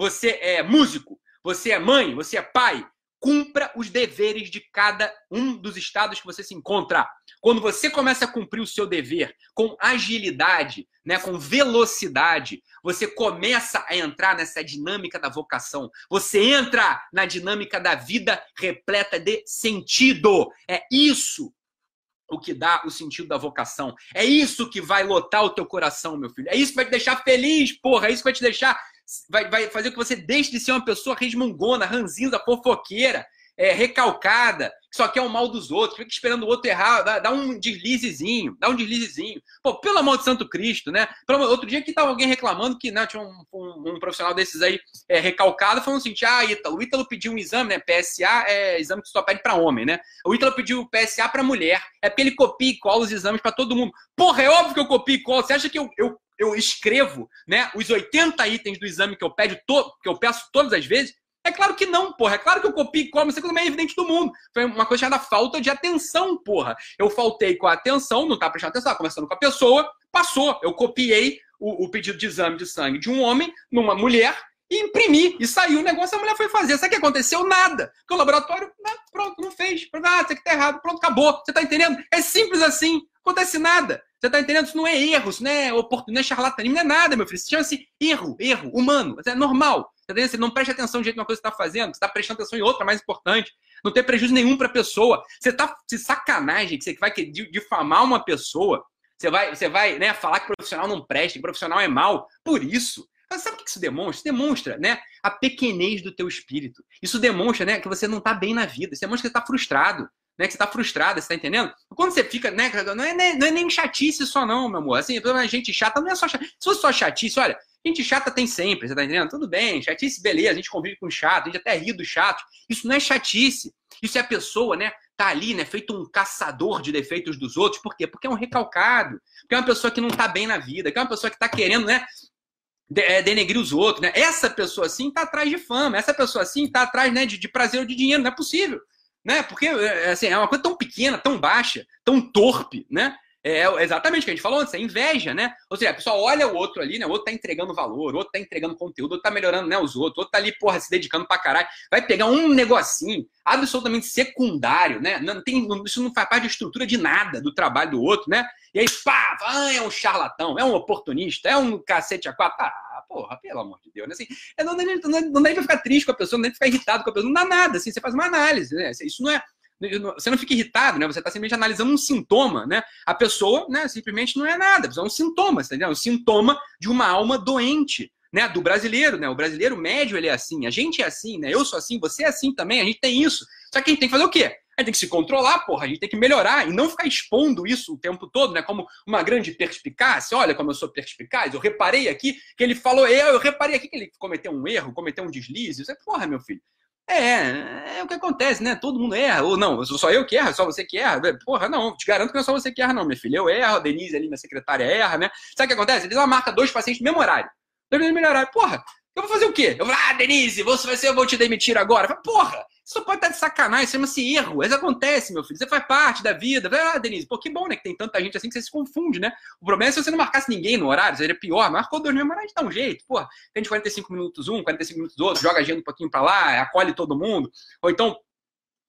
você 0.01 0.31
é 0.41 0.63
músico, 0.63 1.19
você 1.43 1.71
é 1.71 1.79
mãe, 1.79 2.15
você 2.15 2.37
é 2.37 2.41
pai, 2.41 2.83
cumpra 3.21 3.71
os 3.75 3.89
deveres 3.89 4.49
de 4.49 4.59
cada 4.59 5.13
um 5.29 5.55
dos 5.55 5.77
estados 5.77 6.19
que 6.19 6.25
você 6.25 6.43
se 6.43 6.55
encontra. 6.55 7.07
Quando 7.39 7.61
você 7.61 7.89
começa 7.89 8.25
a 8.25 8.27
cumprir 8.27 8.59
o 8.59 8.67
seu 8.67 8.87
dever 8.87 9.33
com 9.53 9.77
agilidade, 9.79 10.87
né, 11.05 11.19
com 11.19 11.37
velocidade, 11.37 12.63
você 12.83 13.07
começa 13.07 13.85
a 13.87 13.95
entrar 13.95 14.35
nessa 14.35 14.63
dinâmica 14.63 15.19
da 15.19 15.29
vocação. 15.29 15.89
Você 16.09 16.39
entra 16.41 16.99
na 17.13 17.25
dinâmica 17.25 17.79
da 17.79 17.93
vida 17.93 18.43
repleta 18.57 19.19
de 19.19 19.43
sentido. 19.45 20.51
É 20.67 20.81
isso 20.91 21.53
o 22.31 22.39
que 22.39 22.53
dá 22.53 22.81
o 22.85 22.89
sentido 22.89 23.27
da 23.27 23.37
vocação. 23.37 23.93
É 24.15 24.23
isso 24.23 24.69
que 24.69 24.81
vai 24.81 25.03
lotar 25.03 25.43
o 25.43 25.49
teu 25.49 25.65
coração, 25.65 26.17
meu 26.17 26.29
filho. 26.29 26.47
É 26.49 26.55
isso 26.55 26.71
que 26.71 26.77
vai 26.77 26.85
te 26.85 26.91
deixar 26.91 27.21
feliz, 27.23 27.73
porra. 27.73 28.07
É 28.07 28.11
isso 28.11 28.23
que 28.23 28.29
vai 28.29 28.33
te 28.33 28.41
deixar 28.41 28.81
vai, 29.29 29.49
vai 29.49 29.69
fazer 29.69 29.91
com 29.91 29.99
que 29.99 30.05
você 30.05 30.15
deixe 30.15 30.51
de 30.51 30.59
ser 30.59 30.71
uma 30.71 30.85
pessoa 30.85 31.15
resmungona, 31.19 31.85
ranzinza, 31.85 32.39
fofoqueira, 32.39 33.25
é, 33.57 33.73
recalcada, 33.73 34.71
que 34.89 34.97
só 34.97 35.07
quer 35.07 35.21
o 35.21 35.29
mal 35.29 35.47
dos 35.47 35.71
outros, 35.71 35.97
fica 35.97 36.09
esperando 36.09 36.43
o 36.43 36.47
outro 36.47 36.69
errar, 36.69 37.03
dá, 37.03 37.19
dá, 37.19 37.31
um 37.31 37.59
deslizezinho, 37.59 38.57
dá 38.59 38.69
um 38.69 38.75
deslizezinho. 38.75 39.41
Pô, 39.61 39.79
pelo 39.79 39.99
amor 39.99 40.17
de 40.17 40.23
Santo 40.23 40.47
Cristo, 40.49 40.91
né? 40.91 41.07
Outro 41.29 41.67
dia 41.67 41.81
que 41.81 41.93
tava 41.93 42.09
alguém 42.09 42.27
reclamando 42.27 42.77
que 42.77 42.91
né, 42.91 43.05
tinha 43.05 43.21
um, 43.21 43.43
um, 43.53 43.93
um 43.93 43.99
profissional 43.99 44.33
desses 44.33 44.61
aí 44.61 44.79
é, 45.07 45.19
recalcado, 45.19 45.81
falando 45.81 45.99
assim: 45.99 46.13
ah, 46.25 46.43
Ítalo, 46.43 46.77
o 46.77 46.81
Ítalo 46.81 47.07
pediu 47.07 47.33
um 47.33 47.37
exame, 47.37 47.69
né? 47.69 47.79
PSA 47.79 48.45
é 48.47 48.79
exame 48.79 49.01
que 49.01 49.09
só 49.09 49.21
pede 49.21 49.43
para 49.43 49.55
homem, 49.55 49.85
né? 49.85 49.99
O 50.25 50.33
Ítalo 50.33 50.55
pediu 50.55 50.89
PSA 50.89 51.29
para 51.29 51.43
mulher, 51.43 51.83
é 52.01 52.09
porque 52.09 52.21
ele 52.23 52.35
copia 52.35 52.71
e 52.71 52.79
cola 52.79 53.03
os 53.03 53.11
exames 53.11 53.41
para 53.41 53.51
todo 53.51 53.75
mundo. 53.75 53.91
Porra, 54.15 54.43
é 54.43 54.49
óbvio 54.49 54.73
que 54.73 54.79
eu 54.79 54.87
copio 54.87 55.15
e 55.15 55.21
colo. 55.21 55.43
Você 55.43 55.53
acha 55.53 55.69
que 55.69 55.77
eu, 55.77 55.89
eu 55.97 56.17
eu 56.41 56.55
escrevo 56.55 57.29
né, 57.47 57.69
os 57.75 57.89
80 57.89 58.47
itens 58.47 58.79
do 58.79 58.85
exame 58.85 59.15
que 59.15 59.23
eu, 59.23 59.29
pede 59.29 59.61
que 59.61 60.09
eu 60.09 60.17
peço 60.17 60.49
todas 60.51 60.73
as 60.73 60.85
vezes? 60.85 61.13
É 61.43 61.51
claro 61.51 61.75
que 61.75 61.85
não, 61.85 62.13
porra. 62.13 62.35
É 62.35 62.37
claro 62.37 62.61
que 62.61 62.67
eu 62.67 62.73
copio 62.73 63.01
e 63.01 63.09
como, 63.09 63.29
isso 63.29 63.39
é 63.39 63.51
mais 63.51 63.67
evidente 63.67 63.95
do 63.95 64.07
mundo. 64.07 64.31
Foi 64.53 64.65
uma 64.65 64.85
coisa 64.85 65.01
chamada 65.01 65.23
falta 65.23 65.61
de 65.61 65.69
atenção, 65.69 66.37
porra. 66.37 66.75
Eu 66.97 67.09
faltei 67.09 67.55
com 67.55 67.67
a 67.67 67.73
atenção, 67.73 68.25
não 68.25 68.35
estava 68.35 68.51
prestando 68.51 68.71
atenção, 68.71 68.95
conversando 68.95 69.27
com 69.27 69.33
a 69.33 69.37
pessoa, 69.37 69.91
passou. 70.11 70.59
Eu 70.63 70.73
copiei 70.73 71.39
o, 71.59 71.85
o, 71.85 71.89
pedido 71.89 72.17
de 72.17 72.25
exame 72.25 72.57
de 72.57 72.65
sangue 72.65 72.99
de 72.99 73.09
um 73.09 73.21
homem 73.21 73.51
numa 73.71 73.95
mulher 73.95 74.35
e 74.69 74.83
imprimi. 74.83 75.35
E 75.39 75.47
saiu 75.47 75.79
o 75.79 75.83
negócio, 75.83 76.15
a 76.15 76.19
mulher 76.19 76.35
foi 76.35 76.49
fazer. 76.49 76.77
Sabe 76.77 76.87
o 76.87 76.89
que 76.91 77.05
aconteceu? 77.05 77.43
Nada. 77.43 77.91
Porque 77.99 78.13
o 78.13 78.17
laboratório, 78.17 78.67
né, 78.83 78.93
pronto, 79.21 79.41
não 79.41 79.51
fez. 79.51 79.87
Ah, 80.03 80.25
isso 80.29 80.43
tá 80.43 80.53
errado. 80.53 80.81
Pronto, 80.81 80.97
acabou. 80.97 81.41
Você 81.45 81.53
tá 81.53 81.61
entendendo? 81.61 81.97
É 82.11 82.21
simples 82.21 82.61
assim. 82.61 83.01
Acontece 83.23 83.59
nada. 83.59 84.03
Você 84.19 84.29
tá 84.29 84.39
entendendo? 84.39 84.65
Isso 84.65 84.77
não 84.77 84.87
é 84.87 84.99
erro, 84.99 85.29
isso 85.29 85.43
não 85.43 85.51
é 85.51 85.73
oportunismo, 85.73 86.13
não 86.13 86.21
é 86.21 86.23
charlatanismo, 86.23 86.75
não 86.75 86.81
é 86.81 86.85
nada, 86.85 87.15
meu 87.15 87.25
filho. 87.25 87.37
Isso 87.37 87.49
chama-se 87.49 87.87
erro, 87.99 88.35
erro, 88.39 88.69
humano. 88.73 89.17
É 89.25 89.35
normal. 89.35 89.83
Tá 90.07 90.13
entendendo? 90.13 90.31
Você 90.31 90.37
não 90.37 90.51
presta 90.51 90.73
atenção 90.73 90.99
no 90.99 91.03
jeito 91.03 91.15
de 91.15 91.19
uma 91.19 91.25
coisa 91.25 91.41
que 91.41 91.47
você 91.47 91.51
está 91.51 91.63
fazendo, 91.63 91.87
você 91.87 91.97
está 91.97 92.09
prestando 92.09 92.39
atenção 92.39 92.57
em 92.57 92.61
outra 92.61 92.85
mais 92.85 93.01
importante. 93.01 93.51
Não 93.83 93.91
tem 93.91 94.03
prejuízo 94.03 94.33
nenhum 94.33 94.57
para 94.57 94.67
a 94.67 94.71
pessoa. 94.71 95.23
Você 95.39 95.49
está 95.49 95.75
se 95.87 95.97
sacanagem 95.97 96.77
que 96.77 96.83
você 96.83 96.93
vai 96.95 97.11
difamar 97.11 98.03
uma 98.03 98.23
pessoa. 98.23 98.83
Você 99.17 99.29
vai, 99.29 99.55
você 99.55 99.69
vai 99.69 99.99
né, 99.99 100.13
falar 100.13 100.39
que 100.39 100.47
profissional 100.55 100.87
não 100.87 101.05
presta, 101.05 101.37
que 101.37 101.41
profissional 101.41 101.79
é 101.79 101.87
mal. 101.87 102.27
Por 102.43 102.63
isso. 102.63 103.07
Mas 103.31 103.41
sabe 103.41 103.55
o 103.55 103.63
que 103.63 103.69
isso 103.69 103.79
demonstra? 103.79 104.31
Demonstra 104.31 104.77
né, 104.77 104.99
a 105.23 105.31
pequenez 105.31 106.01
do 106.01 106.13
teu 106.13 106.27
espírito. 106.27 106.83
Isso 107.01 107.17
demonstra 107.17 107.65
né, 107.65 107.79
que 107.79 107.87
você 107.87 108.07
não 108.07 108.17
está 108.17 108.33
bem 108.33 108.53
na 108.53 108.65
vida. 108.65 108.93
Isso 108.93 109.01
demonstra 109.01 109.29
que 109.29 109.33
você 109.33 109.39
está 109.39 109.47
frustrado 109.47 110.07
né? 110.41 110.47
Que 110.47 110.53
você 110.53 110.57
tá 110.57 110.67
frustrada, 110.67 111.21
você 111.21 111.27
tá 111.27 111.35
entendendo? 111.35 111.71
Quando 111.89 112.11
você 112.11 112.23
fica, 112.23 112.49
né? 112.49 112.71
Não 112.95 113.03
é, 113.03 113.13
não 113.35 113.47
é 113.47 113.51
nem 113.51 113.69
chatice 113.69 114.25
só, 114.25 114.43
não, 114.45 114.67
meu 114.67 114.79
amor. 114.79 114.97
Assim, 114.97 115.21
gente 115.47 115.71
chata 115.71 116.01
não 116.01 116.11
é 116.11 116.15
só 116.15 116.27
chatice. 116.27 116.51
Se 116.59 116.65
fosse 116.65 116.81
só 116.81 116.91
chatice, 116.91 117.39
olha, 117.39 117.57
gente 117.85 118.03
chata 118.03 118.31
tem 118.31 118.47
sempre, 118.47 118.87
você 118.87 118.95
tá 118.95 119.03
entendendo? 119.03 119.29
Tudo 119.29 119.47
bem, 119.47 119.81
chatice, 119.81 120.21
beleza, 120.21 120.51
a 120.51 120.55
gente 120.55 120.69
convive 120.69 120.97
com 120.97 121.09
chato, 121.09 121.43
a 121.43 121.45
gente 121.45 121.57
até 121.57 121.77
ri 121.77 121.93
do 121.93 122.03
chato. 122.03 122.43
Isso 122.67 122.87
não 122.87 122.95
é 122.95 122.99
chatice. 122.99 123.71
Isso 124.01 124.17
é 124.17 124.21
a 124.21 124.25
pessoa, 124.25 124.75
né? 124.75 124.91
Tá 125.15 125.27
ali, 125.27 125.53
né? 125.53 125.63
Feito 125.63 125.95
um 125.95 126.09
caçador 126.09 126.81
de 126.81 126.91
defeitos 126.91 127.37
dos 127.37 127.55
outros. 127.55 127.81
Por 127.81 127.95
quê? 127.95 128.07
Porque 128.07 128.25
é 128.25 128.29
um 128.29 128.35
recalcado. 128.35 129.21
Porque 129.41 129.53
é 129.53 129.57
uma 129.57 129.65
pessoa 129.65 129.91
que 129.91 130.01
não 130.01 130.09
tá 130.09 130.27
bem 130.27 130.47
na 130.47 130.57
vida, 130.57 130.91
que 130.91 130.97
é 130.97 131.01
uma 131.01 131.09
pessoa 131.09 131.29
que 131.29 131.37
tá 131.37 131.47
querendo, 131.47 131.85
né? 131.85 132.03
É, 132.97 133.21
denegrir 133.21 133.59
os 133.59 133.71
outros, 133.71 134.01
né? 134.01 134.11
Essa 134.13 134.49
pessoa 134.49 134.87
assim 134.87 135.09
tá 135.11 135.21
atrás 135.21 135.49
de 135.49 135.57
fama, 135.57 135.97
essa 135.97 136.13
pessoa 136.13 136.43
assim 136.43 136.69
tá 136.69 136.81
atrás 136.81 137.13
né, 137.13 137.25
de, 137.25 137.37
de 137.37 137.47
prazer 137.47 137.79
ou 137.79 137.85
de 137.85 137.95
dinheiro, 137.95 138.21
não 138.21 138.29
é 138.29 138.35
possível 138.35 138.81
né? 139.23 139.43
Porque 139.43 139.67
é, 139.67 140.11
assim, 140.11 140.27
é 140.27 140.37
uma 140.37 140.47
coisa 140.47 140.63
tão 140.63 140.75
pequena, 140.75 141.17
tão 141.17 141.39
baixa, 141.39 141.85
tão 142.03 142.21
torpe, 142.21 142.85
né? 142.89 143.15
É 143.43 143.65
exatamente 143.83 144.21
o 144.21 144.25
que 144.25 144.31
a 144.31 144.33
gente 144.35 144.43
falou 144.43 144.59
antes, 144.59 144.71
é 144.75 144.79
inveja, 144.79 145.33
né? 145.33 145.51
Ou 145.67 145.75
seja, 145.75 145.89
a 145.89 145.95
pessoa 145.95 146.15
olha 146.15 146.47
o 146.47 146.55
outro 146.55 146.79
ali, 146.79 146.99
né? 146.99 147.07
O 147.07 147.09
outro 147.09 147.25
tá 147.25 147.31
entregando 147.31 147.73
valor, 147.73 148.13
o 148.13 148.17
outro 148.17 148.31
tá 148.31 148.37
entregando 148.37 148.75
conteúdo, 148.75 149.11
o 149.11 149.15
outro 149.15 149.23
tá 149.23 149.31
melhorando 149.31 149.67
né, 149.67 149.79
os 149.79 149.95
outros, 149.95 150.17
o 150.17 150.19
outro 150.21 150.31
tá 150.31 150.37
ali, 150.37 150.55
porra, 150.59 150.79
se 150.79 150.91
dedicando 150.91 151.25
pra 151.25 151.39
caralho. 151.39 151.67
Vai 151.89 152.05
pegar 152.05 152.27
um 152.27 152.49
negocinho 152.49 153.25
absolutamente 153.43 154.05
secundário, 154.05 155.01
né? 155.01 155.17
Não 155.19 155.43
tem, 155.43 155.67
isso 155.83 156.03
não 156.03 156.13
faz 156.13 156.29
parte 156.29 156.43
da 156.43 156.49
estrutura 156.49 156.85
de 156.85 156.97
nada 156.97 157.41
do 157.41 157.51
trabalho 157.51 157.91
do 157.91 158.03
outro, 158.03 158.29
né? 158.29 158.47
E 158.73 158.79
aí, 158.79 158.85
pá, 159.03 159.37
ah, 159.41 159.73
é 159.73 159.81
um 159.81 159.91
charlatão, 159.91 160.57
é 160.57 160.63
um 160.63 160.73
oportunista, 160.73 161.49
é 161.49 161.57
um 161.57 161.77
cacete 161.77 162.29
a 162.29 162.33
quatro. 162.33 162.65
Ah, 162.65 163.03
porra, 163.07 163.37
pelo 163.41 163.59
amor 163.59 163.79
de 163.83 163.91
Deus, 163.91 164.07
né? 164.07 164.13
Assim, 164.13 164.27
é, 164.57 164.63
não, 164.63 164.75
não, 164.75 164.85
não, 164.85 165.21
não 165.21 165.33
dá 165.33 165.39
nem 165.41 165.53
pra 165.53 165.63
ficar 165.63 165.77
triste 165.79 166.05
com 166.05 166.11
a 166.13 166.15
pessoa, 166.15 166.37
não 166.37 166.43
dá 166.43 166.47
nem 166.47 166.57
pra 166.57 166.65
ficar 166.65 166.75
irritado 166.75 167.03
com 167.03 167.09
a 167.09 167.13
pessoa, 167.13 167.31
não 167.31 167.41
dá 167.41 167.45
nada, 167.45 167.77
assim, 167.77 167.91
você 167.91 167.99
faz 167.99 168.13
uma 168.13 168.25
análise, 168.25 168.73
né? 168.73 168.91
Isso 169.01 169.21
não 169.21 169.31
é 169.31 169.41
você 170.15 170.29
não 170.29 170.37
fica 170.37 170.53
irritado, 170.53 170.99
né? 170.99 171.07
Você 171.07 171.19
está 171.19 171.31
simplesmente 171.31 171.55
analisando 171.55 171.91
um 171.91 171.97
sintoma, 171.97 172.67
né? 172.67 172.83
A 173.05 173.15
pessoa, 173.15 173.65
né, 173.67 173.87
simplesmente 173.87 174.37
não 174.37 174.45
é 174.45 174.57
nada, 174.57 174.87
é 174.95 175.01
um 175.01 175.09
sintoma, 175.09 175.63
você 175.63 175.77
tá 175.77 175.89
Um 175.89 175.95
sintoma 175.95 176.59
de 176.79 176.87
uma 176.87 177.07
alma 177.07 177.37
doente, 177.37 178.11
né? 178.31 178.47
Do 178.47 178.61
brasileiro, 178.61 179.17
né? 179.17 179.27
O 179.27 179.35
brasileiro 179.35 179.75
médio, 179.75 180.17
ele 180.17 180.27
é 180.27 180.31
assim, 180.31 180.67
a 180.67 180.69
gente 180.69 181.01
é 181.01 181.05
assim, 181.05 181.39
né? 181.39 181.51
Eu 181.51 181.65
sou 181.65 181.79
assim, 181.79 181.99
você 181.99 182.23
é 182.23 182.27
assim 182.27 182.53
também, 182.53 182.79
a 182.79 182.85
gente 182.85 182.99
tem 182.99 183.23
isso. 183.23 183.43
Só 183.73 183.81
que 183.81 183.89
a 183.89 183.91
gente 183.91 183.99
tem 183.99 184.09
que 184.09 184.13
fazer 184.13 184.25
o 184.25 184.29
quê? 184.29 184.55
Gente 184.81 184.85
tem 184.85 184.93
que 184.93 184.97
se 184.97 185.07
controlar, 185.07 185.59
porra, 185.59 185.85
a 185.85 185.87
gente 185.87 185.99
tem 185.99 186.09
que 186.09 186.17
melhorar 186.17 186.67
e 186.67 186.73
não 186.73 186.89
ficar 186.89 187.05
expondo 187.05 187.67
isso 187.67 187.93
o 187.93 187.97
tempo 187.97 188.27
todo, 188.27 188.53
né? 188.53 188.61
Como 188.61 188.87
uma 189.07 189.21
grande 189.21 189.51
perspicácia. 189.51 190.37
Olha 190.37 190.55
como 190.55 190.71
eu 190.71 190.75
sou 190.75 190.89
perspicaz, 190.89 191.53
eu 191.53 191.59
reparei 191.59 192.09
aqui 192.09 192.35
que 192.57 192.63
ele 192.63 192.73
falou, 192.73 193.07
eu, 193.07 193.27
eu 193.27 193.39
reparei 193.39 193.75
aqui 193.75 193.87
que 193.87 193.95
ele 193.95 194.11
cometeu 194.17 194.51
um 194.51 194.67
erro, 194.67 194.93
cometeu 194.93 195.23
um 195.23 195.29
deslize. 195.29 195.83
Isso 195.83 195.91
é, 195.91 195.95
porra, 196.03 196.25
meu 196.25 196.39
filho. 196.39 196.61
É, 197.07 197.99
é 197.99 198.03
o 198.03 198.07
que 198.07 198.13
acontece, 198.13 198.63
né? 198.63 198.75
Todo 198.75 198.99
mundo 198.99 199.13
erra. 199.13 199.43
Ou 199.43 199.57
não, 199.57 199.83
só 199.85 200.09
eu 200.11 200.25
que 200.25 200.35
erro, 200.35 200.53
só 200.53 200.65
você 200.65 200.83
que 200.83 200.97
erra. 200.97 201.21
Porra, 201.45 201.67
não, 201.69 201.95
te 201.95 202.05
garanto 202.05 202.29
que 202.29 202.35
não 202.35 202.41
é 202.41 202.43
só 202.43 202.53
você 202.53 202.71
que 202.71 202.81
erra, 202.81 202.93
não, 202.93 203.05
minha 203.05 203.19
filha. 203.19 203.37
Eu 203.37 203.49
erro, 203.49 203.75
a 203.75 203.79
Denise 203.79 204.15
ali, 204.15 204.27
minha 204.27 204.37
secretária, 204.37 204.85
erra, 204.85 205.17
né? 205.17 205.29
Sabe 205.55 205.65
o 205.65 205.67
que 205.67 205.73
acontece? 205.73 206.07
Eles 206.07 206.17
marca 206.25 206.51
dois 206.51 206.71
pacientes 206.71 207.01
no 207.01 207.05
mesmo 207.05 207.19
horário. 207.19 207.49
Dois 207.91 208.01
no 208.03 208.13
mesmo 208.13 208.27
horário. 208.27 208.49
Porra, 208.51 208.83
eu 209.15 209.23
vou 209.23 209.31
fazer 209.31 209.45
o 209.45 209.53
quê? 209.53 209.75
Eu 209.77 209.85
vou, 209.85 209.93
ah, 209.93 210.13
Denise, 210.13 210.63
você 210.63 210.87
vai 210.87 210.95
ser, 210.95 211.09
eu 211.09 211.15
vou 211.15 211.25
te 211.25 211.35
demitir 211.35 211.77
agora. 211.77 212.15
Porra, 212.23 212.65
isso 212.91 213.05
pode 213.05 213.17
estar 213.17 213.29
de 213.29 213.37
sacanagem, 213.37 213.87
chama-se 213.87 214.35
erro. 214.35 214.61
Isso 214.63 214.75
acontece, 214.75 215.33
meu 215.33 215.43
filho. 215.43 215.57
Você 215.57 215.65
faz 215.65 215.85
parte 215.87 216.21
da 216.21 216.33
vida. 216.33 216.69
Ah, 216.93 216.97
Denise, 216.97 217.25
pô, 217.25 217.39
que 217.39 217.49
bom, 217.49 217.67
né? 217.67 217.77
Que 217.77 217.83
tem 217.83 217.95
tanta 217.95 218.21
gente 218.21 218.35
assim 218.35 218.49
que 218.49 218.53
você 218.53 218.61
se 218.61 218.69
confunde, 218.69 219.19
né? 219.19 219.31
O 219.61 219.65
problema 219.65 219.89
é 219.89 219.91
se 219.93 220.03
você 220.03 220.11
não 220.11 220.17
marcasse 220.17 220.49
ninguém 220.49 220.75
no 220.75 220.87
horário, 220.87 221.17
seria 221.17 221.37
pior. 221.39 221.71
Marcou 221.71 222.01
dois 222.01 222.13
no 222.13 222.21
horário, 222.21 222.49
dá 222.53 222.63
um 222.63 222.71
jeito. 222.71 223.05
Porra, 223.07 223.29
tem 223.53 223.63
de 223.63 223.69
45 223.69 224.11
minutos 224.11 224.49
um, 224.49 224.61
45 224.61 224.97
minutos 224.97 225.19
outro, 225.19 225.41
joga 225.41 225.59
agenda 225.59 225.79
um 225.79 225.83
pouquinho 225.83 226.11
pra 226.11 226.21
lá, 226.21 226.61
acolhe 226.61 226.93
todo 226.93 227.17
mundo. 227.17 227.49
Ou 227.81 227.89
então, 227.89 228.17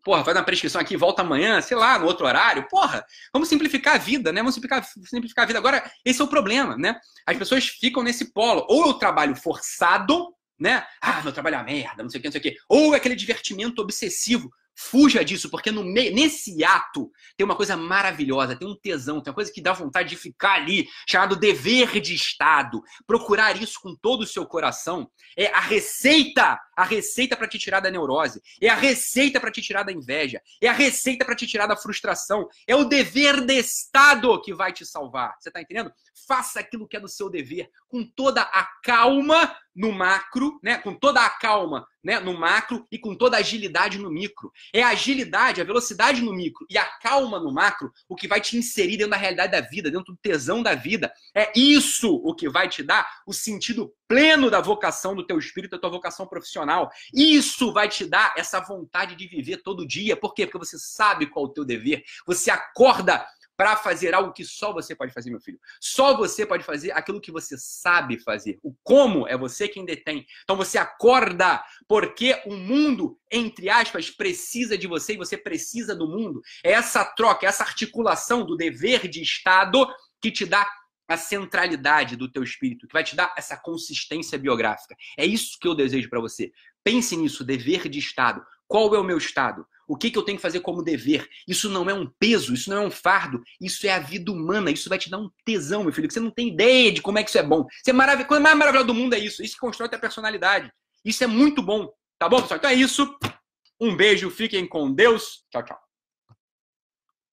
Porra, 0.04 0.24
faz 0.24 0.36
uma 0.36 0.42
prescrição 0.42 0.80
aqui, 0.80 0.96
volta 0.96 1.22
amanhã, 1.22 1.60
sei 1.60 1.76
lá, 1.76 1.96
no 1.96 2.06
outro 2.06 2.26
horário. 2.26 2.66
Porra, 2.68 3.04
vamos 3.32 3.48
simplificar 3.48 3.94
a 3.94 3.98
vida, 3.98 4.32
né? 4.32 4.40
Vamos 4.40 4.54
simplificar, 4.54 4.84
simplificar 5.04 5.44
a 5.44 5.46
vida. 5.46 5.60
Agora, 5.60 5.88
esse 6.04 6.20
é 6.20 6.24
o 6.24 6.28
problema, 6.28 6.76
né? 6.76 6.98
As 7.24 7.36
pessoas 7.36 7.68
ficam 7.68 8.02
nesse 8.02 8.32
polo. 8.32 8.66
Ou 8.68 8.88
eu 8.88 8.94
trabalho 8.94 9.36
forçado, 9.36 10.34
né? 10.62 10.86
Ah, 11.00 11.20
meu 11.22 11.32
trabalho 11.32 11.56
é 11.56 11.58
uma 11.58 11.64
merda, 11.64 12.02
não 12.02 12.08
sei 12.08 12.18
o 12.18 12.22
que, 12.22 12.28
não 12.28 12.32
sei 12.32 12.40
o 12.40 12.42
que. 12.42 12.56
Ou 12.68 12.94
aquele 12.94 13.16
divertimento 13.16 13.82
obsessivo. 13.82 14.48
Fuja 14.74 15.22
disso, 15.22 15.50
porque 15.50 15.70
no 15.70 15.84
meio, 15.84 16.14
nesse 16.14 16.64
ato 16.64 17.10
tem 17.36 17.44
uma 17.44 17.54
coisa 17.54 17.76
maravilhosa, 17.76 18.56
tem 18.56 18.66
um 18.66 18.74
tesão, 18.74 19.20
tem 19.20 19.30
uma 19.30 19.34
coisa 19.34 19.52
que 19.52 19.60
dá 19.60 19.74
vontade 19.74 20.08
de 20.08 20.16
ficar 20.16 20.54
ali, 20.54 20.88
chamado 21.06 21.36
dever 21.36 22.00
de 22.00 22.14
Estado. 22.14 22.80
Procurar 23.06 23.60
isso 23.60 23.78
com 23.82 23.94
todo 23.94 24.22
o 24.22 24.26
seu 24.26 24.46
coração 24.46 25.10
é 25.36 25.48
a 25.48 25.60
receita, 25.60 26.58
a 26.74 26.84
receita 26.84 27.36
para 27.36 27.46
te 27.46 27.58
tirar 27.58 27.80
da 27.80 27.90
neurose, 27.90 28.40
é 28.62 28.68
a 28.68 28.74
receita 28.74 29.38
para 29.38 29.50
te 29.50 29.60
tirar 29.60 29.82
da 29.82 29.92
inveja, 29.92 30.40
é 30.60 30.68
a 30.68 30.72
receita 30.72 31.22
para 31.22 31.36
te 31.36 31.46
tirar 31.46 31.66
da 31.66 31.76
frustração, 31.76 32.48
é 32.66 32.74
o 32.74 32.84
dever 32.84 33.44
de 33.44 33.58
Estado 33.58 34.40
que 34.40 34.54
vai 34.54 34.72
te 34.72 34.86
salvar. 34.86 35.34
Você 35.38 35.50
tá 35.50 35.60
entendendo? 35.60 35.92
Faça 36.26 36.60
aquilo 36.60 36.88
que 36.88 36.96
é 36.96 37.00
do 37.00 37.08
seu 37.08 37.28
dever 37.28 37.68
com 37.88 38.06
toda 38.16 38.40
a 38.40 38.66
calma 38.82 39.54
no 39.74 39.92
macro, 39.92 40.58
né? 40.62 40.78
Com 40.78 40.94
toda 40.94 41.24
a 41.24 41.30
calma, 41.30 41.86
né? 42.02 42.20
No 42.20 42.38
macro 42.38 42.86
e 42.90 42.98
com 42.98 43.14
toda 43.14 43.36
a 43.36 43.40
agilidade 43.40 43.98
no 43.98 44.10
micro. 44.10 44.52
É 44.72 44.82
a 44.82 44.88
agilidade, 44.88 45.60
a 45.60 45.64
velocidade 45.64 46.20
no 46.20 46.32
micro 46.32 46.66
e 46.68 46.76
a 46.76 46.84
calma 46.84 47.38
no 47.38 47.52
macro 47.52 47.92
o 48.08 48.14
que 48.14 48.28
vai 48.28 48.40
te 48.40 48.56
inserir 48.56 48.96
dentro 48.96 49.10
da 49.10 49.16
realidade 49.16 49.52
da 49.52 49.60
vida, 49.60 49.90
dentro 49.90 50.12
do 50.12 50.18
tesão 50.20 50.62
da 50.62 50.74
vida. 50.74 51.12
É 51.34 51.50
isso 51.58 52.14
o 52.24 52.34
que 52.34 52.48
vai 52.48 52.68
te 52.68 52.82
dar 52.82 53.06
o 53.26 53.32
sentido 53.32 53.92
pleno 54.06 54.50
da 54.50 54.60
vocação 54.60 55.16
do 55.16 55.26
teu 55.26 55.38
espírito, 55.38 55.72
da 55.72 55.78
tua 55.78 55.90
vocação 55.90 56.26
profissional. 56.26 56.90
Isso 57.14 57.72
vai 57.72 57.88
te 57.88 58.04
dar 58.04 58.34
essa 58.36 58.60
vontade 58.60 59.16
de 59.16 59.26
viver 59.26 59.62
todo 59.62 59.86
dia. 59.86 60.16
Por 60.16 60.34
quê? 60.34 60.46
Porque 60.46 60.58
você 60.58 60.78
sabe 60.78 61.26
qual 61.26 61.46
é 61.46 61.48
o 61.48 61.52
teu 61.52 61.64
dever. 61.64 62.04
Você 62.26 62.50
acorda 62.50 63.26
para 63.56 63.76
fazer 63.76 64.14
algo 64.14 64.32
que 64.32 64.44
só 64.44 64.72
você 64.72 64.94
pode 64.94 65.12
fazer, 65.12 65.30
meu 65.30 65.40
filho. 65.40 65.58
Só 65.80 66.16
você 66.16 66.44
pode 66.46 66.64
fazer 66.64 66.92
aquilo 66.92 67.20
que 67.20 67.30
você 67.30 67.56
sabe 67.58 68.18
fazer. 68.18 68.58
O 68.62 68.74
como 68.82 69.26
é 69.26 69.36
você 69.36 69.68
quem 69.68 69.84
detém. 69.84 70.26
Então 70.42 70.56
você 70.56 70.78
acorda 70.78 71.62
porque 71.86 72.40
o 72.46 72.54
mundo, 72.54 73.18
entre 73.30 73.68
aspas, 73.68 74.10
precisa 74.10 74.76
de 74.76 74.86
você 74.86 75.14
e 75.14 75.18
você 75.18 75.36
precisa 75.36 75.94
do 75.94 76.08
mundo. 76.08 76.40
É 76.64 76.72
essa 76.72 77.04
troca, 77.04 77.46
essa 77.46 77.62
articulação 77.62 78.44
do 78.44 78.56
dever 78.56 79.08
de 79.08 79.22
Estado 79.22 79.86
que 80.20 80.30
te 80.30 80.46
dá 80.46 80.68
a 81.08 81.16
centralidade 81.16 82.16
do 82.16 82.30
teu 82.30 82.42
espírito, 82.42 82.86
que 82.86 82.92
vai 82.92 83.04
te 83.04 83.14
dar 83.14 83.34
essa 83.36 83.56
consistência 83.56 84.38
biográfica. 84.38 84.96
É 85.18 85.26
isso 85.26 85.58
que 85.60 85.68
eu 85.68 85.74
desejo 85.74 86.08
para 86.08 86.20
você. 86.20 86.52
Pense 86.82 87.16
nisso, 87.16 87.44
dever 87.44 87.88
de 87.88 87.98
Estado. 87.98 88.42
Qual 88.66 88.94
é 88.94 88.98
o 88.98 89.04
meu 89.04 89.18
estado? 89.18 89.66
O 89.86 89.96
que, 89.96 90.10
que 90.10 90.18
eu 90.18 90.22
tenho 90.22 90.38
que 90.38 90.42
fazer 90.42 90.60
como 90.60 90.82
dever? 90.82 91.28
Isso 91.46 91.68
não 91.68 91.88
é 91.88 91.94
um 91.94 92.06
peso, 92.18 92.54
isso 92.54 92.70
não 92.70 92.82
é 92.82 92.86
um 92.86 92.90
fardo, 92.90 93.42
isso 93.60 93.86
é 93.86 93.90
a 93.90 93.98
vida 93.98 94.30
humana, 94.30 94.70
isso 94.70 94.88
vai 94.88 94.98
te 94.98 95.10
dar 95.10 95.18
um 95.18 95.30
tesão, 95.44 95.82
meu 95.84 95.92
filho, 95.92 96.08
que 96.08 96.14
você 96.14 96.20
não 96.20 96.30
tem 96.30 96.48
ideia 96.48 96.92
de 96.92 97.02
como 97.02 97.18
é 97.18 97.22
que 97.22 97.30
isso 97.30 97.38
é 97.38 97.42
bom. 97.42 97.66
Você 97.82 97.90
é 97.90 97.92
marav... 97.92 98.24
Coisa 98.24 98.42
mais 98.42 98.56
maravilhosa 98.56 98.86
do 98.86 98.94
mundo 98.94 99.14
é 99.14 99.18
isso, 99.18 99.42
isso 99.42 99.54
que 99.54 99.60
constrói 99.60 99.86
a 99.86 99.90
tua 99.90 99.98
personalidade. 99.98 100.70
Isso 101.04 101.22
é 101.24 101.26
muito 101.26 101.62
bom, 101.62 101.92
tá 102.18 102.28
bom, 102.28 102.40
pessoal? 102.40 102.58
Então 102.58 102.70
é 102.70 102.74
isso. 102.74 103.16
Um 103.80 103.96
beijo, 103.96 104.30
fiquem 104.30 104.66
com 104.66 104.92
Deus. 104.92 105.44
Tchau, 105.50 105.64
tchau. 105.64 105.91